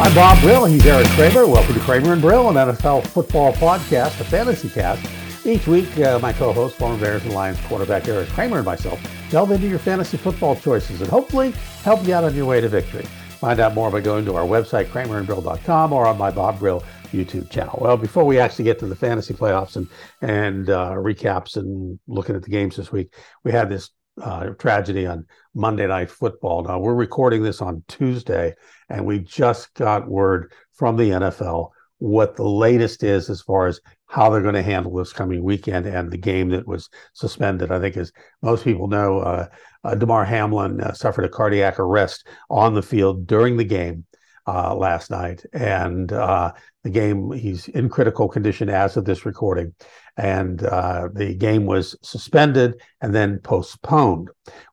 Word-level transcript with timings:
I'm 0.00 0.14
Bob 0.14 0.40
Brill. 0.40 0.64
He's 0.64 0.86
Eric 0.86 1.08
Kramer. 1.08 1.44
Welcome 1.44 1.74
to 1.74 1.80
Kramer 1.80 2.12
and 2.12 2.22
Brill, 2.22 2.48
an 2.50 2.54
NFL 2.54 3.04
football 3.08 3.52
podcast, 3.54 4.20
a 4.20 4.24
fantasy 4.24 4.68
cast. 4.68 5.04
Each 5.44 5.66
week, 5.66 5.98
uh, 5.98 6.20
my 6.20 6.32
co-host, 6.32 6.76
former 6.76 6.96
Bears 7.00 7.24
and 7.24 7.34
Lions 7.34 7.58
quarterback 7.62 8.06
Eric 8.06 8.28
Kramer 8.28 8.58
and 8.58 8.64
myself 8.64 9.00
delve 9.28 9.50
into 9.50 9.66
your 9.66 9.80
fantasy 9.80 10.16
football 10.16 10.54
choices 10.54 11.00
and 11.00 11.10
hopefully 11.10 11.50
help 11.82 12.06
you 12.06 12.14
out 12.14 12.22
on 12.22 12.32
your 12.36 12.46
way 12.46 12.60
to 12.60 12.68
victory. 12.68 13.06
Find 13.40 13.58
out 13.58 13.74
more 13.74 13.90
by 13.90 14.00
going 14.00 14.24
to 14.26 14.36
our 14.36 14.46
website, 14.46 14.86
kramerandbrill.com, 14.86 15.92
or 15.92 16.06
on 16.06 16.16
my 16.16 16.30
Bob 16.30 16.60
Brill 16.60 16.84
YouTube 17.10 17.50
channel. 17.50 17.76
Well, 17.82 17.96
before 17.96 18.24
we 18.24 18.38
actually 18.38 18.66
get 18.66 18.78
to 18.78 18.86
the 18.86 18.94
fantasy 18.94 19.34
playoffs 19.34 19.74
and 19.74 19.88
and 20.22 20.70
uh, 20.70 20.92
recaps 20.92 21.56
and 21.56 21.98
looking 22.06 22.36
at 22.36 22.44
the 22.44 22.50
games 22.50 22.76
this 22.76 22.92
week, 22.92 23.14
we 23.42 23.50
had 23.50 23.68
this 23.68 23.90
uh, 24.22 24.50
tragedy 24.58 25.06
on 25.06 25.26
Monday 25.54 25.86
Night 25.86 26.10
Football. 26.10 26.64
Now, 26.64 26.78
we're 26.78 26.94
recording 26.94 27.42
this 27.42 27.60
on 27.60 27.82
Tuesday, 27.88 28.54
and 28.88 29.04
we 29.04 29.18
just 29.20 29.74
got 29.74 30.08
word 30.08 30.52
from 30.72 30.96
the 30.96 31.10
NFL 31.10 31.70
what 31.98 32.36
the 32.36 32.48
latest 32.48 33.02
is 33.02 33.28
as 33.28 33.42
far 33.42 33.66
as 33.66 33.80
how 34.06 34.30
they're 34.30 34.40
going 34.40 34.54
to 34.54 34.62
handle 34.62 34.94
this 34.94 35.12
coming 35.12 35.42
weekend 35.42 35.86
and 35.86 36.10
the 36.10 36.18
game 36.18 36.48
that 36.50 36.66
was 36.66 36.88
suspended. 37.12 37.70
I 37.70 37.80
think, 37.80 37.96
as 37.96 38.12
most 38.40 38.64
people 38.64 38.86
know, 38.86 39.18
uh, 39.18 39.48
uh, 39.84 39.94
Damar 39.94 40.24
Hamlin 40.24 40.80
uh, 40.80 40.92
suffered 40.92 41.24
a 41.24 41.28
cardiac 41.28 41.78
arrest 41.78 42.26
on 42.48 42.74
the 42.74 42.82
field 42.82 43.26
during 43.26 43.56
the 43.56 43.64
game 43.64 44.04
uh, 44.46 44.74
last 44.74 45.10
night, 45.10 45.44
and 45.52 46.10
uh, 46.12 46.52
the 46.82 46.90
game 46.90 47.30
he's 47.32 47.68
in 47.68 47.88
critical 47.88 48.28
condition 48.28 48.70
as 48.70 48.96
of 48.96 49.04
this 49.04 49.26
recording, 49.26 49.74
and 50.18 50.64
uh, 50.64 51.08
the 51.14 51.32
game 51.32 51.64
was 51.64 51.96
suspended 52.02 52.82
and 53.00 53.14
then 53.14 53.38
postponed. 53.38 54.28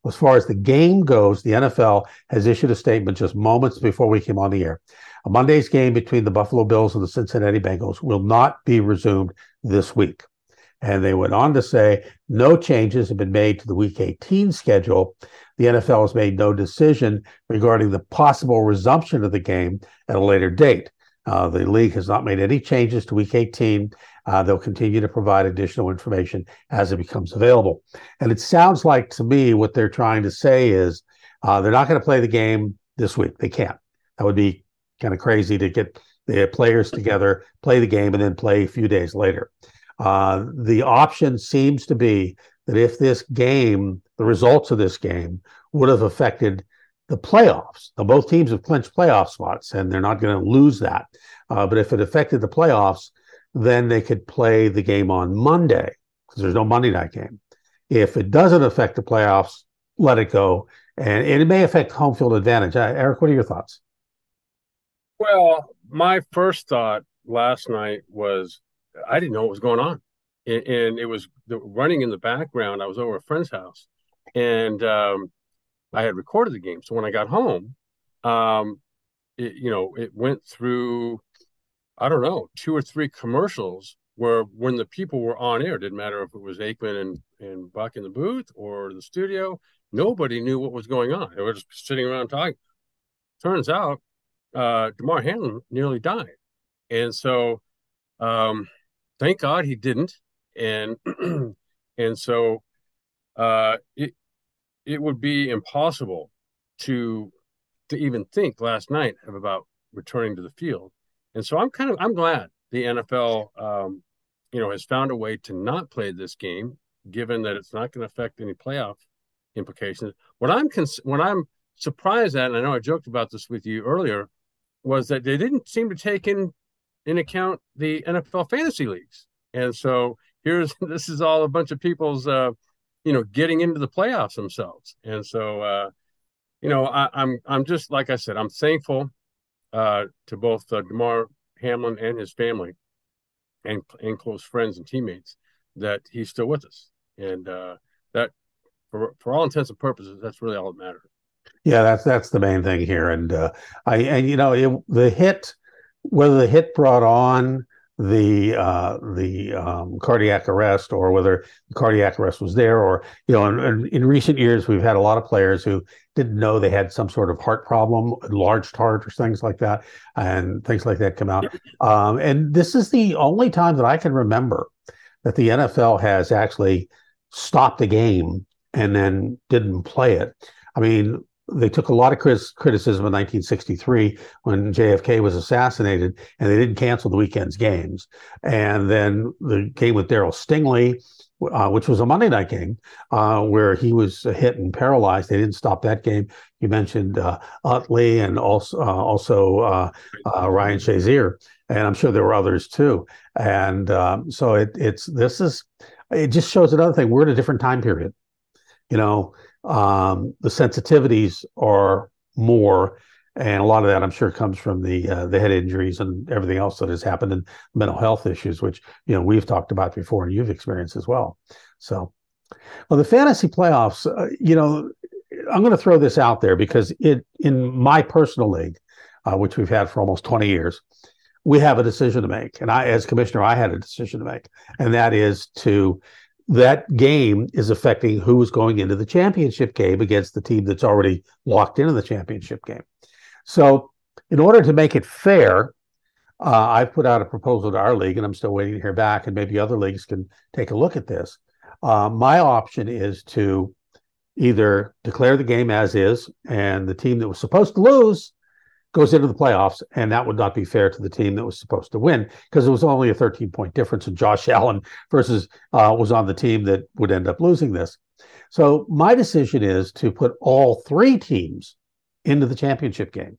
As 0.06 0.16
far 0.16 0.36
as 0.36 0.48
the 0.48 0.56
game 0.56 1.02
goes, 1.02 1.44
the 1.44 1.52
NFL 1.52 2.06
has 2.32 2.48
issued 2.48 2.72
a 2.72 2.76
statement 2.76 3.18
just 3.18 3.36
moments 3.36 3.78
before 3.80 4.10
we 4.10 4.20
came 4.20 4.40
on 4.40 4.50
the 4.50 4.64
air. 4.64 4.82
A 5.26 5.30
Monday's 5.30 5.70
game 5.70 5.94
between 5.94 6.24
the 6.24 6.32
Buffalo 6.32 6.66
Bills 6.66 6.96
and 6.96 7.04
the 7.04 7.08
Cincinnati 7.08 7.60
Bengals 7.60 8.02
will 8.02 8.24
not 8.24 8.58
be 8.66 8.80
resumed 8.80 9.34
this 9.64 9.96
week. 9.96 10.24
And 10.82 11.04
they 11.04 11.14
went 11.14 11.34
on 11.34 11.54
to 11.54 11.62
say 11.62 12.04
no 12.28 12.58
changes 12.58 13.10
have 13.10 13.18
been 13.18 13.32
made 13.32 13.60
to 13.60 13.68
the 13.68 13.76
Week 13.76 14.00
18 14.00 14.52
schedule. 14.52 15.16
The 15.58 15.66
NFL 15.66 16.02
has 16.02 16.16
made 16.16 16.38
no 16.38 16.54
decision 16.54 17.24
regarding 17.50 17.92
the 17.92 18.00
possible 18.00 18.64
resumption 18.64 19.24
of 19.24 19.32
the 19.32 19.40
game 19.40 19.80
at 20.10 20.16
a 20.16 20.20
later 20.20 20.50
date. 20.50 20.92
Uh, 21.26 21.50
the 21.50 21.70
league 21.70 21.94
has 21.94 22.08
not 22.08 22.24
made 22.24 22.40
any 22.40 22.60
changes 22.60 23.06
to 23.06 23.16
Week 23.16 23.34
18. 23.34 23.92
Uh, 24.26 24.44
they'll 24.44 24.58
continue 24.58 25.00
to 25.02 25.08
provide 25.08 25.46
additional 25.46 25.90
information 25.90 26.46
as 26.70 26.92
it 26.92 26.98
becomes 26.98 27.34
available. 27.34 27.84
And 28.20 28.32
it 28.32 28.40
sounds 28.40 28.84
like 28.84 29.10
to 29.12 29.24
me 29.24 29.54
what 29.54 29.74
they're 29.74 29.90
trying 29.90 30.24
to 30.24 30.32
say 30.32 30.70
is 30.70 31.04
uh, 31.44 31.62
they're 31.62 31.72
not 31.72 31.88
going 31.88 32.00
to 32.00 32.06
play 32.06 32.20
the 32.20 32.28
game 32.28 32.78
this 32.98 33.18
week. 33.18 33.38
They 33.38 33.50
can't. 33.50 33.78
That 34.18 34.26
would 34.26 34.36
be 34.36 34.66
kind 35.02 35.14
of 35.14 35.20
crazy 35.20 35.58
to 35.58 35.70
get 35.70 36.00
the 36.26 36.48
players 36.52 36.90
together, 36.90 37.46
play 37.62 37.80
the 37.80 37.88
game, 37.88 38.14
and 38.14 38.24
then 38.24 38.36
play 38.36 38.64
a 38.64 38.68
few 38.68 38.88
days 38.88 39.14
later. 39.14 39.52
Uh, 40.00 40.46
the 40.56 40.82
option 40.82 41.38
seems 41.38 41.86
to 41.86 41.96
be 41.96 42.36
that 42.66 42.78
if 42.78 42.98
this 42.98 43.22
game, 43.34 44.02
the 44.18 44.26
results 44.26 44.72
of 44.72 44.78
this 44.78 44.98
game, 44.98 45.42
would 45.72 45.90
have 45.90 46.02
affected 46.02 46.64
the 47.08 47.18
playoffs. 47.18 47.92
Now, 47.98 48.06
both 48.06 48.28
teams 48.28 48.52
have 48.52 48.64
clinched 48.64 48.96
playoff 48.96 49.30
spots, 49.30 49.74
and 49.74 49.92
they're 49.92 50.02
not 50.02 50.20
going 50.20 50.44
to 50.44 50.50
lose 50.50 50.80
that. 50.80 51.06
Uh, 51.50 51.68
but 51.68 51.78
if 51.78 51.94
it 51.94 52.02
affected 52.02 52.42
the 52.42 52.48
playoffs, 52.48 53.12
then 53.56 53.88
they 53.88 54.02
could 54.02 54.28
play 54.28 54.68
the 54.68 54.84
game 54.84 55.10
on 55.10 55.36
Monday 55.36 55.96
because 56.28 56.44
there's 56.44 56.54
no 56.54 56.66
Monday 56.66 56.92
night 56.92 57.14
game. 57.14 57.40
If 57.90 58.18
it 58.18 58.30
doesn't 58.30 58.62
affect 58.62 58.96
the 58.96 59.02
playoffs, 59.02 59.64
let 59.98 60.20
it 60.20 60.32
go, 60.32 60.68
and 60.98 61.26
it 61.26 61.48
may 61.48 61.64
affect 61.64 61.92
home 61.92 62.14
field 62.14 62.34
advantage. 62.34 62.76
Uh, 62.76 62.82
Eric, 62.82 63.22
what 63.22 63.32
are 63.32 63.34
your 63.34 63.44
thoughts? 63.44 63.80
Well, 65.20 65.74
my 65.90 66.20
first 66.32 66.68
thought 66.68 67.04
last 67.26 67.70
night 67.70 68.02
was 68.10 68.60
I 69.10 69.20
didn't 69.20 69.34
know 69.34 69.44
what 69.44 69.52
was 69.52 69.60
going 69.60 69.80
on, 69.80 70.02
and, 70.46 70.68
and 70.68 71.00
it 71.00 71.06
was 71.06 71.30
running 71.48 72.02
in 72.02 72.10
the 72.10 72.18
background. 72.18 72.84
I 72.84 72.88
was 72.88 72.98
over 72.98 73.16
a 73.16 73.22
friend's 73.22 73.52
house, 73.52 73.88
and 74.34 74.84
um, 74.84 75.32
I 75.94 76.02
had 76.02 76.16
recorded 76.16 76.54
the 76.54 76.60
game. 76.60 76.82
So 76.84 76.96
when 76.96 77.06
I 77.06 77.12
got 77.12 77.30
home, 77.30 77.76
um, 78.26 78.82
it, 79.38 79.54
you 79.56 79.72
know, 79.72 79.96
it 79.96 80.12
went 80.14 80.44
through, 80.46 81.22
I 81.98 82.10
don't 82.10 82.22
know, 82.22 82.50
two 82.56 82.76
or 82.76 82.82
three 82.82 83.10
commercials 83.10 83.98
where 84.16 84.44
when 84.44 84.76
the 84.76 84.86
people 84.86 85.22
were 85.22 85.38
on 85.38 85.62
air, 85.62 85.78
didn't 85.78 85.98
matter 85.98 86.22
if 86.24 86.34
it 86.34 86.42
was 86.42 86.58
Aikman 86.58 87.02
and, 87.02 87.20
and 87.40 87.72
Buck 87.72 87.96
in 87.96 88.04
the 88.04 88.10
booth 88.10 88.48
or 88.56 88.94
the 88.94 89.02
studio, 89.02 89.60
nobody 89.92 90.42
knew 90.42 90.60
what 90.60 90.72
was 90.72 90.88
going 90.88 91.12
on. 91.12 91.32
They 91.36 91.42
were 91.42 91.54
just 91.54 91.68
sitting 91.72 92.06
around 92.06 92.30
talking. 92.30 92.56
Turns 93.44 93.70
out, 93.70 94.02
uh, 94.54 94.92
Damar 94.98 95.22
Hamlin 95.22 95.62
nearly 95.70 96.00
died. 96.00 96.30
And 96.90 97.14
so, 97.14 97.62
um, 98.20 98.68
thank 99.20 99.40
God 99.40 99.66
he 99.66 99.76
didn't. 99.76 100.14
And, 100.58 100.96
and 101.98 102.18
so, 102.18 102.64
uh, 103.36 103.78
it, 103.98 104.14
it 104.86 105.02
would 105.02 105.20
be 105.20 105.50
impossible 105.50 106.30
to 106.80 107.32
to 107.90 107.98
even 107.98 108.26
think 108.26 108.62
last 108.62 108.90
night 108.90 109.16
about 109.28 109.68
returning 109.94 110.36
to 110.36 110.42
the 110.42 110.50
field. 110.52 110.92
And 111.36 111.46
so 111.46 111.58
I'm 111.58 111.70
kind 111.70 111.92
of 111.92 111.98
I'm 112.00 112.14
glad 112.14 112.48
the 112.72 112.84
NFL 112.84 113.48
um, 113.58 114.04
you 114.52 114.60
know 114.60 114.72
has 114.72 114.84
found 114.84 115.12
a 115.12 115.16
way 115.16 115.38
to 115.38 115.54
not 115.54 115.92
play 115.92 116.12
this 116.12 116.36
game, 116.36 116.78
given 117.12 117.44
that 117.44 117.56
it's 117.56 117.74
not 117.74 117.92
going 117.92 118.08
to 118.08 118.12
affect 118.12 118.42
any 118.42 118.54
playoff 118.54 118.96
implications. 119.56 120.14
What 120.40 120.50
I'm 120.50 120.70
cons- 120.70 121.02
what 121.04 121.22
I'm 121.22 121.44
surprised 121.76 122.36
at, 122.36 122.48
and 122.48 122.58
I 122.58 122.62
know 122.62 122.74
I 122.74 122.80
joked 122.80 123.08
about 123.08 123.30
this 123.32 123.50
with 123.50 123.66
you 123.66 123.84
earlier, 123.84 124.30
was 124.84 125.10
that 125.10 125.24
they 125.24 125.38
didn't 125.38 125.68
seem 125.68 125.90
to 125.90 125.96
take 125.96 126.28
in 126.28 126.54
in 127.06 127.20
account 127.20 127.62
the 127.76 128.04
NFL 128.08 128.50
fantasy 128.50 128.88
leagues. 128.88 129.28
And 129.54 129.76
so 129.76 130.18
here's 130.44 130.74
this 130.82 131.10
is 131.10 131.22
all 131.22 131.44
a 131.44 131.50
bunch 131.50 131.72
of 131.72 131.80
people's 131.80 132.28
uh, 132.28 132.52
you 133.06 133.14
know, 133.14 133.24
getting 133.24 133.62
into 133.62 133.80
the 133.80 133.88
playoffs 133.88 134.34
themselves. 134.34 134.98
And 135.04 135.26
so, 135.26 135.62
uh, 135.62 135.90
you 136.62 136.70
know, 136.70 136.88
I, 136.88 137.08
I'm, 137.14 137.38
I'm 137.46 137.64
just 137.64 137.92
like 137.92 138.10
I 138.10 138.16
said, 138.16 138.36
I'm 138.36 138.50
thankful 138.50 139.12
uh, 139.76 140.06
to 140.28 140.38
both 140.38 140.72
uh, 140.72 140.82
Damar 140.82 141.28
Hamlin 141.62 142.00
and 142.00 142.18
his 142.18 142.32
family, 142.32 142.72
and 143.66 143.82
and 144.00 144.18
close 144.18 144.42
friends 144.42 144.78
and 144.78 144.88
teammates 144.88 145.36
that 145.76 146.02
he's 146.10 146.30
still 146.30 146.46
with 146.46 146.64
us, 146.64 146.90
and 147.18 147.50
uh, 147.50 147.76
that 148.14 148.32
for 148.90 149.14
for 149.20 149.34
all 149.34 149.44
intents 149.44 149.70
and 149.70 149.78
purposes, 149.78 150.20
that's 150.22 150.42
really 150.42 150.56
all 150.56 150.72
that 150.72 150.80
matters. 150.80 151.02
Yeah, 151.66 151.84
that's 151.84 152.06
that's 152.06 152.30
the 152.30 152.40
main 152.40 152.64
thing 152.64 152.86
here, 152.86 153.10
and 153.10 153.34
uh, 153.34 153.52
I 153.86 153.98
and 153.98 154.30
you 154.30 154.38
know 154.38 154.54
it, 154.54 154.82
the 154.88 155.10
hit, 155.10 155.54
whether 156.04 156.38
the 156.38 156.48
hit 156.48 156.74
brought 156.74 157.04
on 157.04 157.66
the 157.98 158.56
uh, 158.56 158.98
the 159.16 159.54
um, 159.54 159.98
cardiac 160.02 160.50
arrest 160.50 160.92
or 160.92 161.12
whether 161.12 161.46
the 161.70 161.76
cardiac 161.76 162.20
arrest 162.20 162.42
was 162.42 162.54
there 162.54 162.84
or 162.84 163.04
you 163.28 163.34
know 163.34 163.46
in, 163.46 163.60
in, 163.60 163.88
in, 163.88 164.06
recent 164.06 164.38
years 164.38 164.68
we've 164.68 164.82
had 164.82 164.98
a 164.98 165.00
lot 165.00 165.18
of 165.18 165.24
players 165.24 165.64
who 165.64 165.82
didn't 166.14 166.38
know 166.38 166.60
they 166.60 166.70
had 166.70 166.92
some 166.92 167.08
sort 167.08 167.30
of 167.30 167.40
heart 167.40 167.66
problem 167.66 168.14
enlarged 168.30 168.76
heart 168.76 169.06
or 169.08 169.10
things 169.12 169.42
like 169.42 169.60
that 169.60 169.86
and 170.18 170.66
things 170.66 170.86
like 170.86 170.98
that 170.98 171.16
come 171.16 171.30
out. 171.30 171.46
Um, 171.80 172.18
and 172.20 172.54
this 172.54 172.76
is 172.76 172.90
the 172.90 173.16
only 173.16 173.50
time 173.50 173.78
that 173.78 173.86
i 173.86 173.96
can 173.96 174.12
remember 174.12 174.68
that 175.24 175.36
the 175.36 175.50
nfl 175.50 176.00
has 176.00 176.34
actually 176.34 176.90
stopped 177.32 177.80
a 177.80 177.88
game 177.88 178.46
and 178.74 178.94
then 178.94 179.40
didn't 179.50 179.84
play 179.84 180.16
it. 180.18 180.34
I 180.76 180.82
mean 180.82 181.24
they 181.54 181.70
took 181.70 181.90
a 181.90 181.96
lot 181.96 182.12
of 182.12 182.20
criticism 182.20 183.06
in 183.06 183.12
1963 183.12 184.18
when 184.44 184.74
JFK 184.74 185.20
was 185.22 185.36
assassinated, 185.36 186.18
and 186.40 186.50
they 186.50 186.58
didn't 186.58 186.76
cancel 186.76 187.12
the 187.12 187.18
weekend's 187.18 187.56
games. 187.56 188.08
And 188.44 188.90
then 188.90 189.34
the 189.40 189.72
game 189.76 189.94
with 189.96 190.10
Darryl 190.10 190.34
Stingley, 190.34 191.04
uh, 191.52 191.70
which 191.70 191.88
was 191.88 192.00
a 192.00 192.06
Monday 192.06 192.30
night 192.30 192.50
game, 192.50 192.78
uh, 193.12 193.42
where 193.42 193.76
he 193.76 193.94
was 193.94 194.24
hit 194.24 194.58
and 194.58 194.74
paralyzed. 194.74 195.30
They 195.30 195.38
didn't 195.38 195.56
stop 195.56 195.84
that 195.84 196.04
game. 196.04 196.28
You 196.62 196.68
mentioned 196.68 197.20
uh, 197.20 197.40
Utley 197.64 198.20
and 198.20 198.40
also 198.40 198.80
uh, 198.80 198.86
also 198.86 199.60
uh, 199.60 199.92
uh, 200.26 200.50
Ryan 200.50 200.80
Shazier, 200.80 201.34
and 201.70 201.80
I'm 201.80 201.94
sure 201.94 202.12
there 202.12 202.24
were 202.24 202.34
others 202.34 202.68
too. 202.68 203.06
And 203.36 203.92
um, 203.92 204.32
so 204.32 204.56
it, 204.56 204.72
it's 204.76 205.06
this 205.06 205.40
is 205.42 205.64
it 206.12 206.28
just 206.28 206.52
shows 206.52 206.74
another 206.74 206.94
thing. 206.94 207.10
We're 207.12 207.24
in 207.24 207.30
a 207.30 207.36
different 207.36 207.62
time 207.62 207.84
period. 207.84 208.14
You 208.90 208.98
know, 208.98 209.34
um, 209.66 210.36
the 210.42 210.50
sensitivities 210.50 211.44
are 211.58 212.10
more. 212.36 213.00
And 213.38 213.62
a 213.62 213.66
lot 213.66 213.84
of 213.84 213.90
that, 213.90 214.02
I'm 214.02 214.12
sure, 214.12 214.32
comes 214.32 214.58
from 214.58 214.82
the 214.82 215.10
uh, 215.10 215.28
the 215.28 215.40
head 215.40 215.52
injuries 215.52 216.00
and 216.00 216.30
everything 216.32 216.58
else 216.58 216.80
that 216.80 216.88
has 216.88 217.04
happened 217.04 217.34
and 217.34 217.46
mental 217.74 217.98
health 217.98 218.26
issues, 218.26 218.62
which 218.62 218.82
you 219.08 219.14
know 219.14 219.22
we've 219.22 219.46
talked 219.46 219.74
about 219.74 219.94
before 219.94 220.24
and 220.24 220.32
you've 220.32 220.50
experienced 220.50 220.96
as 220.96 221.06
well. 221.06 221.38
So, 221.78 222.14
well, 222.90 222.98
the 222.98 223.04
fantasy 223.04 223.50
playoffs, 223.50 224.06
uh, 224.08 224.34
you 224.40 224.56
know, 224.56 224.90
I'm 225.52 225.60
going 225.60 225.72
to 225.72 225.78
throw 225.78 225.98
this 225.98 226.18
out 226.18 226.40
there 226.40 226.56
because 226.56 226.94
it 227.02 227.26
in 227.40 227.76
my 227.76 228.02
personal 228.02 228.50
league, 228.50 228.78
uh, 229.26 229.36
which 229.36 229.58
we've 229.58 229.68
had 229.68 229.90
for 229.90 230.00
almost 230.00 230.24
20 230.24 230.48
years, 230.48 230.80
we 231.44 231.60
have 231.60 231.78
a 231.78 231.84
decision 231.84 232.22
to 232.22 232.30
make. 232.30 232.62
And 232.62 232.72
I, 232.72 232.86
as 232.86 233.06
commissioner, 233.06 233.44
I 233.44 233.56
had 233.56 233.74
a 233.74 233.80
decision 233.80 234.20
to 234.22 234.26
make, 234.26 234.48
and 234.80 234.94
that 234.94 235.14
is 235.14 235.48
to 235.58 236.00
that 236.48 236.94
game 236.96 237.48
is 237.54 237.70
affecting 237.70 238.20
who 238.20 238.42
is 238.42 238.52
going 238.52 238.80
into 238.80 238.96
the 238.96 239.06
championship 239.06 239.74
game 239.74 240.02
against 240.02 240.34
the 240.34 240.42
team 240.42 240.66
that's 240.66 240.84
already 240.84 241.24
locked 241.46 241.80
into 241.80 241.94
the 241.94 242.04
championship 242.04 242.64
game. 242.66 242.84
So, 243.46 243.92
in 244.30 244.40
order 244.40 244.62
to 244.62 244.74
make 244.74 244.96
it 244.96 245.06
fair, 245.06 245.74
uh, 246.40 246.68
I've 246.70 246.94
put 246.94 247.06
out 247.06 247.22
a 247.22 247.26
proposal 247.26 247.72
to 247.72 247.78
our 247.78 247.96
league, 247.96 248.18
and 248.18 248.26
I'm 248.26 248.34
still 248.34 248.54
waiting 248.54 248.76
to 248.76 248.82
hear 248.82 248.94
back. 248.94 249.28
And 249.28 249.36
maybe 249.36 249.58
other 249.58 249.78
leagues 249.78 250.06
can 250.06 250.30
take 250.56 250.72
a 250.72 250.78
look 250.78 250.96
at 250.96 251.08
this. 251.08 251.38
Uh, 251.82 252.10
my 252.10 252.40
option 252.40 252.88
is 252.88 253.24
to 253.24 253.74
either 254.38 254.94
declare 255.04 255.38
the 255.38 255.44
game 255.44 255.72
as 255.72 255.96
is, 255.96 256.30
and 256.48 256.88
the 256.88 256.94
team 256.94 257.20
that 257.20 257.28
was 257.28 257.40
supposed 257.40 257.76
to 257.76 257.82
lose 257.82 258.34
goes 258.96 259.14
into 259.14 259.28
the 259.28 259.34
playoffs, 259.34 259.84
and 259.96 260.10
that 260.10 260.26
would 260.26 260.38
not 260.38 260.56
be 260.56 260.64
fair 260.64 260.90
to 260.90 261.02
the 261.02 261.10
team 261.10 261.36
that 261.36 261.46
was 261.46 261.60
supposed 261.60 261.92
to 261.92 262.00
win 262.00 262.30
because 262.50 262.66
it 262.66 262.72
was 262.72 262.84
only 262.84 263.10
a 263.10 263.14
13 263.14 263.52
point 263.52 263.74
difference, 263.74 264.08
and 264.08 264.18
Josh 264.18 264.48
Allen 264.50 264.82
versus 265.12 265.50
uh, 265.74 265.94
was 266.00 266.14
on 266.14 266.26
the 266.26 266.34
team 266.34 266.64
that 266.64 266.88
would 266.96 267.12
end 267.12 267.28
up 267.28 267.42
losing 267.42 267.74
this. 267.74 267.98
So 268.50 268.86
my 268.88 269.14
decision 269.14 269.64
is 269.64 269.92
to 269.94 270.14
put 270.14 270.36
all 270.40 270.82
three 270.88 271.18
teams 271.18 271.76
into 272.24 272.46
the 272.46 272.56
championship 272.56 273.12
game. 273.12 273.38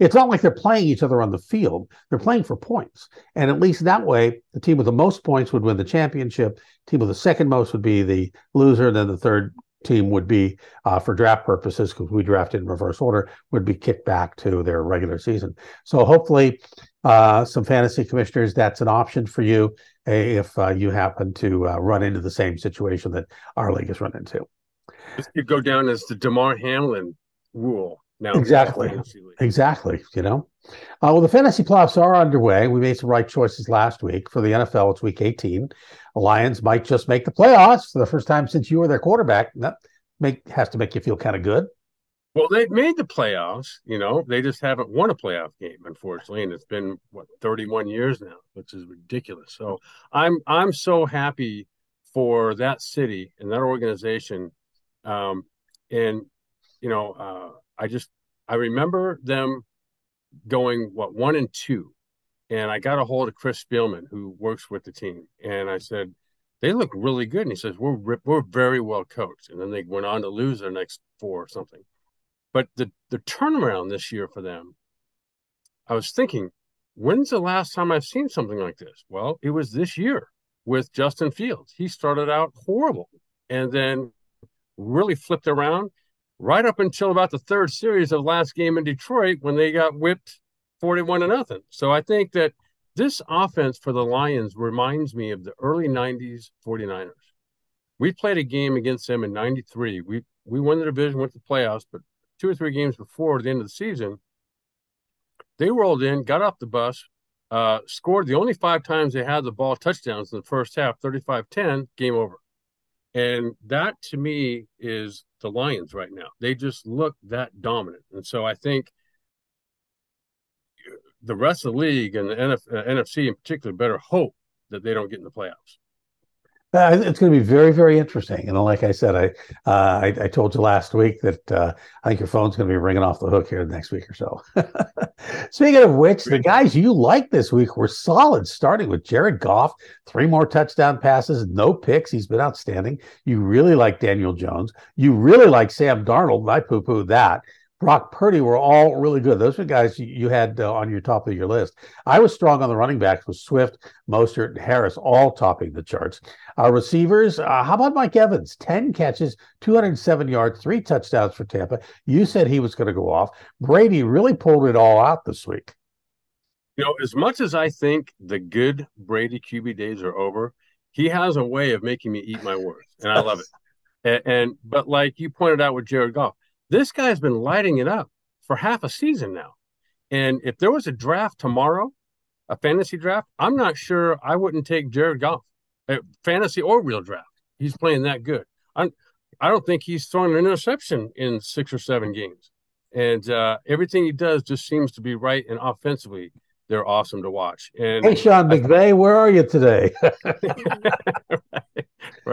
It's 0.00 0.14
not 0.14 0.28
like 0.28 0.40
they're 0.40 0.50
playing 0.50 0.88
each 0.88 1.04
other 1.04 1.22
on 1.22 1.30
the 1.30 1.38
field. 1.38 1.88
They're 2.10 2.18
playing 2.18 2.42
for 2.42 2.56
points. 2.56 3.08
And 3.36 3.48
at 3.48 3.60
least 3.60 3.84
that 3.84 4.04
way, 4.04 4.42
the 4.52 4.60
team 4.60 4.76
with 4.76 4.86
the 4.86 4.92
most 4.92 5.24
points 5.24 5.52
would 5.52 5.62
win 5.62 5.76
the 5.76 5.84
championship. 5.84 6.58
Team 6.86 7.00
with 7.00 7.08
the 7.08 7.14
second 7.14 7.48
most 7.48 7.72
would 7.72 7.80
be 7.80 8.02
the 8.02 8.32
loser. 8.52 8.88
And 8.88 8.96
then 8.96 9.06
the 9.06 9.16
third 9.16 9.54
team 9.86 10.10
would 10.10 10.26
be, 10.26 10.58
uh, 10.84 10.98
for 10.98 11.14
draft 11.14 11.46
purposes, 11.46 11.92
because 11.92 12.10
we 12.10 12.22
drafted 12.22 12.60
in 12.62 12.66
reverse 12.66 13.00
order, 13.00 13.30
would 13.52 13.64
be 13.64 13.74
kicked 13.74 14.04
back 14.04 14.36
to 14.36 14.62
their 14.62 14.82
regular 14.82 15.18
season. 15.18 15.54
So 15.84 16.04
hopefully, 16.04 16.60
uh, 17.04 17.44
some 17.44 17.64
fantasy 17.64 18.04
commissioners, 18.04 18.52
that's 18.52 18.80
an 18.80 18.88
option 18.88 19.26
for 19.26 19.42
you 19.42 19.74
if 20.06 20.58
uh, 20.58 20.70
you 20.70 20.90
happen 20.90 21.32
to 21.34 21.68
uh, 21.68 21.78
run 21.78 22.02
into 22.02 22.20
the 22.20 22.30
same 22.30 22.58
situation 22.58 23.12
that 23.12 23.26
our 23.56 23.72
league 23.72 23.88
has 23.88 24.00
run 24.00 24.16
into. 24.16 24.44
This 25.16 25.28
could 25.34 25.46
go 25.46 25.60
down 25.60 25.88
as 25.88 26.02
the 26.02 26.14
Damar 26.14 26.56
Hamlin 26.56 27.16
rule 27.54 28.02
now. 28.20 28.32
Exactly. 28.32 28.92
Exactly. 29.40 30.02
You 30.14 30.22
know, 30.22 30.48
uh, 30.68 31.12
well, 31.12 31.20
the 31.20 31.28
fantasy 31.28 31.62
playoffs 31.62 32.00
are 32.00 32.16
underway. 32.16 32.68
We 32.68 32.80
made 32.80 32.96
some 32.96 33.10
right 33.10 33.26
choices 33.26 33.68
last 33.68 34.02
week. 34.02 34.30
For 34.30 34.40
the 34.40 34.52
NFL, 34.52 34.92
it's 34.92 35.02
week 35.02 35.20
18. 35.20 35.68
The 36.14 36.20
Lions 36.20 36.62
might 36.62 36.84
just 36.84 37.08
make 37.08 37.24
the 37.24 37.32
playoffs 37.32 37.92
for 37.92 37.98
the 37.98 38.06
first 38.06 38.26
time 38.26 38.48
since 38.48 38.70
you 38.70 38.78
were 38.78 38.88
their 38.88 38.98
quarterback. 38.98 39.52
That 39.56 39.76
make 40.20 40.48
has 40.48 40.68
to 40.70 40.78
make 40.78 40.94
you 40.94 41.00
feel 41.00 41.16
kind 41.16 41.36
of 41.36 41.42
good. 41.42 41.66
Well, 42.34 42.48
they've 42.50 42.70
made 42.70 42.96
the 42.96 43.04
playoffs. 43.04 43.78
You 43.86 43.98
know, 43.98 44.22
they 44.26 44.42
just 44.42 44.60
haven't 44.60 44.90
won 44.90 45.10
a 45.10 45.14
playoff 45.14 45.52
game, 45.58 45.78
unfortunately, 45.84 46.42
and 46.42 46.52
it's 46.52 46.66
been 46.66 46.98
what 47.10 47.26
31 47.40 47.88
years 47.88 48.20
now, 48.20 48.36
which 48.54 48.74
is 48.74 48.84
ridiculous. 48.86 49.54
So 49.56 49.78
I'm 50.12 50.38
I'm 50.46 50.72
so 50.72 51.06
happy 51.06 51.66
for 52.12 52.54
that 52.56 52.82
city 52.82 53.32
and 53.38 53.50
that 53.52 53.60
organization, 53.60 54.52
um, 55.04 55.44
and 55.90 56.22
you 56.80 56.88
know, 56.88 57.12
uh, 57.12 57.58
I 57.78 57.86
just 57.86 58.08
I 58.48 58.54
remember 58.54 59.18
them 59.22 59.62
going 60.46 60.90
what 60.94 61.14
one 61.14 61.36
and 61.36 61.52
two, 61.52 61.92
and 62.50 62.70
I 62.70 62.78
got 62.78 62.98
a 62.98 63.04
hold 63.04 63.28
of 63.28 63.34
Chris 63.34 63.62
Spielman 63.62 64.04
who 64.10 64.34
works 64.38 64.70
with 64.70 64.84
the 64.84 64.92
team, 64.92 65.28
and 65.42 65.68
I 65.68 65.78
said 65.78 66.14
they 66.60 66.72
look 66.72 66.90
really 66.94 67.26
good, 67.26 67.42
and 67.42 67.52
he 67.52 67.56
says 67.56 67.76
we're 67.78 68.18
we're 68.24 68.42
very 68.42 68.80
well 68.80 69.04
coached, 69.04 69.50
and 69.50 69.60
then 69.60 69.70
they 69.70 69.82
went 69.82 70.06
on 70.06 70.22
to 70.22 70.28
lose 70.28 70.60
their 70.60 70.70
next 70.70 71.00
four 71.18 71.42
or 71.42 71.48
something, 71.48 71.82
but 72.52 72.68
the 72.76 72.90
the 73.10 73.18
turnaround 73.18 73.90
this 73.90 74.12
year 74.12 74.28
for 74.28 74.42
them, 74.42 74.76
I 75.88 75.94
was 75.94 76.10
thinking, 76.10 76.50
when's 76.94 77.30
the 77.30 77.40
last 77.40 77.74
time 77.74 77.92
I've 77.92 78.04
seen 78.04 78.28
something 78.28 78.58
like 78.58 78.78
this? 78.78 79.04
Well, 79.08 79.38
it 79.42 79.50
was 79.50 79.72
this 79.72 79.98
year 79.98 80.28
with 80.64 80.92
Justin 80.92 81.30
Fields. 81.30 81.74
He 81.76 81.88
started 81.88 82.30
out 82.30 82.52
horrible, 82.64 83.08
and 83.50 83.72
then 83.72 84.12
really 84.76 85.14
flipped 85.14 85.46
around 85.46 85.90
right 86.38 86.64
up 86.64 86.80
until 86.80 87.10
about 87.10 87.30
the 87.30 87.38
third 87.38 87.70
series 87.70 88.12
of 88.12 88.24
last 88.24 88.54
game 88.54 88.78
in 88.78 88.84
Detroit 88.84 89.38
when 89.40 89.56
they 89.56 89.72
got 89.72 89.98
whipped 89.98 90.40
41 90.80 91.20
to 91.20 91.26
nothing. 91.28 91.60
So 91.70 91.90
I 91.90 92.02
think 92.02 92.32
that 92.32 92.52
this 92.94 93.22
offense 93.28 93.78
for 93.78 93.92
the 93.92 94.04
Lions 94.04 94.54
reminds 94.56 95.14
me 95.14 95.30
of 95.30 95.44
the 95.44 95.52
early 95.60 95.88
90s 95.88 96.50
49ers. 96.66 97.10
We 97.98 98.12
played 98.12 98.38
a 98.38 98.42
game 98.42 98.76
against 98.76 99.06
them 99.06 99.24
in 99.24 99.32
93. 99.32 100.02
We 100.02 100.22
we 100.44 100.60
won 100.60 100.78
the 100.78 100.84
division, 100.84 101.18
went 101.18 101.32
to 101.32 101.38
the 101.38 101.44
playoffs, 101.44 101.84
but 101.90 102.02
two 102.38 102.48
or 102.48 102.54
three 102.54 102.70
games 102.70 102.96
before 102.96 103.42
the 103.42 103.50
end 103.50 103.60
of 103.60 103.66
the 103.66 103.70
season, 103.70 104.18
they 105.58 105.70
rolled 105.70 106.02
in, 106.02 106.22
got 106.22 106.42
off 106.42 106.58
the 106.58 106.66
bus, 106.66 107.04
uh, 107.50 107.80
scored 107.86 108.26
the 108.26 108.34
only 108.34 108.52
five 108.52 108.82
times 108.82 109.12
they 109.12 109.24
had 109.24 109.44
the 109.44 109.52
ball 109.52 109.76
touchdowns 109.76 110.32
in 110.32 110.38
the 110.38 110.44
first 110.44 110.76
half, 110.76 111.00
35 111.00 111.48
10, 111.50 111.88
game 111.96 112.14
over. 112.14 112.36
And 113.16 113.54
that 113.64 113.94
to 114.10 114.18
me 114.18 114.66
is 114.78 115.24
the 115.40 115.50
Lions 115.50 115.94
right 115.94 116.12
now. 116.12 116.26
They 116.38 116.54
just 116.54 116.86
look 116.86 117.16
that 117.28 117.62
dominant. 117.62 118.04
And 118.12 118.26
so 118.26 118.44
I 118.44 118.52
think 118.52 118.92
the 121.22 121.34
rest 121.34 121.64
of 121.64 121.72
the 121.72 121.78
league 121.78 122.14
and 122.14 122.28
the 122.28 122.36
NF, 122.36 122.86
NFC 122.86 123.26
in 123.26 123.34
particular 123.34 123.74
better 123.74 123.96
hope 123.96 124.34
that 124.68 124.84
they 124.84 124.92
don't 124.92 125.08
get 125.08 125.18
in 125.18 125.24
the 125.24 125.30
playoffs. 125.30 125.78
Uh, 126.76 127.00
it's 127.02 127.18
going 127.18 127.32
to 127.32 127.38
be 127.38 127.42
very, 127.42 127.72
very 127.72 127.98
interesting. 127.98 128.48
And 128.48 128.62
like 128.62 128.82
I 128.82 128.92
said, 128.92 129.16
I 129.16 129.26
uh, 129.70 130.00
I, 130.02 130.24
I, 130.24 130.28
told 130.28 130.54
you 130.54 130.60
last 130.60 130.92
week 130.92 131.22
that 131.22 131.50
uh, 131.50 131.72
I 132.04 132.08
think 132.08 132.20
your 132.20 132.26
phone's 132.26 132.54
going 132.54 132.68
to 132.68 132.72
be 132.72 132.76
ringing 132.76 133.02
off 133.02 133.18
the 133.18 133.30
hook 133.30 133.48
here 133.48 133.64
the 133.64 133.72
next 133.72 133.92
week 133.92 134.04
or 134.10 134.14
so. 134.14 134.42
Speaking 135.50 135.82
of 135.82 135.94
which, 135.94 136.24
the 136.24 136.38
guys 136.38 136.76
you 136.76 136.92
like 136.92 137.30
this 137.30 137.50
week 137.50 137.78
were 137.78 137.88
solid, 137.88 138.46
starting 138.46 138.90
with 138.90 139.04
Jared 139.04 139.40
Goff, 139.40 139.72
three 140.04 140.26
more 140.26 140.46
touchdown 140.46 140.98
passes, 140.98 141.46
no 141.46 141.72
picks. 141.72 142.10
He's 142.10 142.26
been 142.26 142.40
outstanding. 142.40 143.00
You 143.24 143.40
really 143.40 143.74
like 143.74 143.98
Daniel 143.98 144.34
Jones. 144.34 144.70
You 144.96 145.14
really 145.14 145.46
like 145.46 145.70
Sam 145.70 146.04
Darnold. 146.04 146.50
I 146.50 146.60
poo 146.60 146.82
poo 146.82 147.04
that. 147.04 147.40
Brock 147.78 148.10
Purdy 148.10 148.40
were 148.40 148.56
all 148.56 148.96
really 148.96 149.20
good. 149.20 149.38
Those 149.38 149.58
were 149.58 149.64
guys 149.64 149.98
you 149.98 150.30
had 150.30 150.58
uh, 150.60 150.72
on 150.72 150.90
your 150.90 151.02
top 151.02 151.28
of 151.28 151.34
your 151.34 151.46
list. 151.46 151.76
I 152.06 152.18
was 152.20 152.34
strong 152.34 152.62
on 152.62 152.70
the 152.70 152.76
running 152.76 152.98
backs 152.98 153.26
with 153.26 153.36
Swift, 153.36 153.76
Mostert, 154.08 154.50
and 154.50 154.58
Harris 154.58 154.96
all 154.96 155.32
topping 155.32 155.72
the 155.72 155.82
charts. 155.82 156.20
Our 156.56 156.72
receivers, 156.72 157.38
uh, 157.38 157.62
how 157.62 157.74
about 157.74 157.94
Mike 157.94 158.16
Evans? 158.16 158.56
10 158.56 158.94
catches, 158.94 159.36
207 159.60 160.26
yards, 160.26 160.60
three 160.60 160.80
touchdowns 160.80 161.34
for 161.34 161.44
Tampa. 161.44 161.80
You 162.06 162.24
said 162.24 162.46
he 162.46 162.60
was 162.60 162.74
going 162.74 162.88
to 162.88 162.94
go 162.94 163.12
off. 163.12 163.30
Brady 163.60 164.02
really 164.02 164.34
pulled 164.34 164.66
it 164.66 164.76
all 164.76 164.98
out 164.98 165.26
this 165.26 165.46
week. 165.46 165.74
You 166.76 166.84
know, 166.84 166.94
as 167.02 167.14
much 167.14 167.40
as 167.40 167.54
I 167.54 167.68
think 167.68 168.12
the 168.20 168.38
good 168.38 168.86
Brady 168.96 169.40
QB 169.40 169.76
days 169.76 170.02
are 170.02 170.16
over, 170.16 170.54
he 170.92 171.08
has 171.10 171.36
a 171.36 171.44
way 171.44 171.72
of 171.72 171.82
making 171.82 172.12
me 172.12 172.20
eat 172.20 172.42
my 172.42 172.56
words, 172.56 172.88
and 173.00 173.12
I 173.12 173.20
love 173.20 173.40
it. 173.40 173.46
And, 174.04 174.22
and 174.24 174.52
but 174.62 174.86
like 174.86 175.18
you 175.18 175.30
pointed 175.30 175.60
out 175.60 175.74
with 175.74 175.84
Jared 175.84 176.14
Goff, 176.14 176.36
this 176.70 176.92
guy's 176.92 177.20
been 177.20 177.40
lighting 177.40 177.78
it 177.78 177.88
up 177.88 178.10
for 178.42 178.56
half 178.56 178.84
a 178.84 178.88
season 178.88 179.32
now. 179.32 179.54
And 180.10 180.40
if 180.44 180.58
there 180.58 180.70
was 180.70 180.86
a 180.86 180.92
draft 180.92 181.38
tomorrow, 181.38 181.92
a 182.48 182.56
fantasy 182.56 182.96
draft, 182.96 183.28
I'm 183.38 183.56
not 183.56 183.76
sure 183.76 184.18
I 184.22 184.36
wouldn't 184.36 184.66
take 184.66 184.90
Jared 184.90 185.20
Goff, 185.20 185.42
uh, 185.88 185.98
fantasy 186.24 186.62
or 186.62 186.82
real 186.82 187.00
draft. 187.00 187.26
He's 187.58 187.76
playing 187.76 188.02
that 188.02 188.22
good. 188.22 188.44
I'm, 188.74 188.92
I 189.40 189.48
don't 189.48 189.66
think 189.66 189.82
he's 189.82 190.06
thrown 190.06 190.32
an 190.32 190.38
interception 190.38 191.10
in 191.16 191.40
six 191.40 191.72
or 191.72 191.78
seven 191.78 192.12
games. 192.12 192.50
And 192.94 193.28
uh, 193.28 193.58
everything 193.66 194.04
he 194.04 194.12
does 194.12 194.42
just 194.42 194.66
seems 194.66 194.92
to 194.92 195.00
be 195.00 195.14
right. 195.14 195.44
And 195.48 195.58
offensively, 195.60 196.32
they're 196.68 196.86
awesome 196.86 197.22
to 197.22 197.30
watch. 197.30 197.70
And 197.78 198.04
hey, 198.04 198.14
Sean 198.14 198.48
McVay, 198.48 198.96
where 198.96 199.16
are 199.16 199.30
you 199.30 199.42
today? 199.42 199.92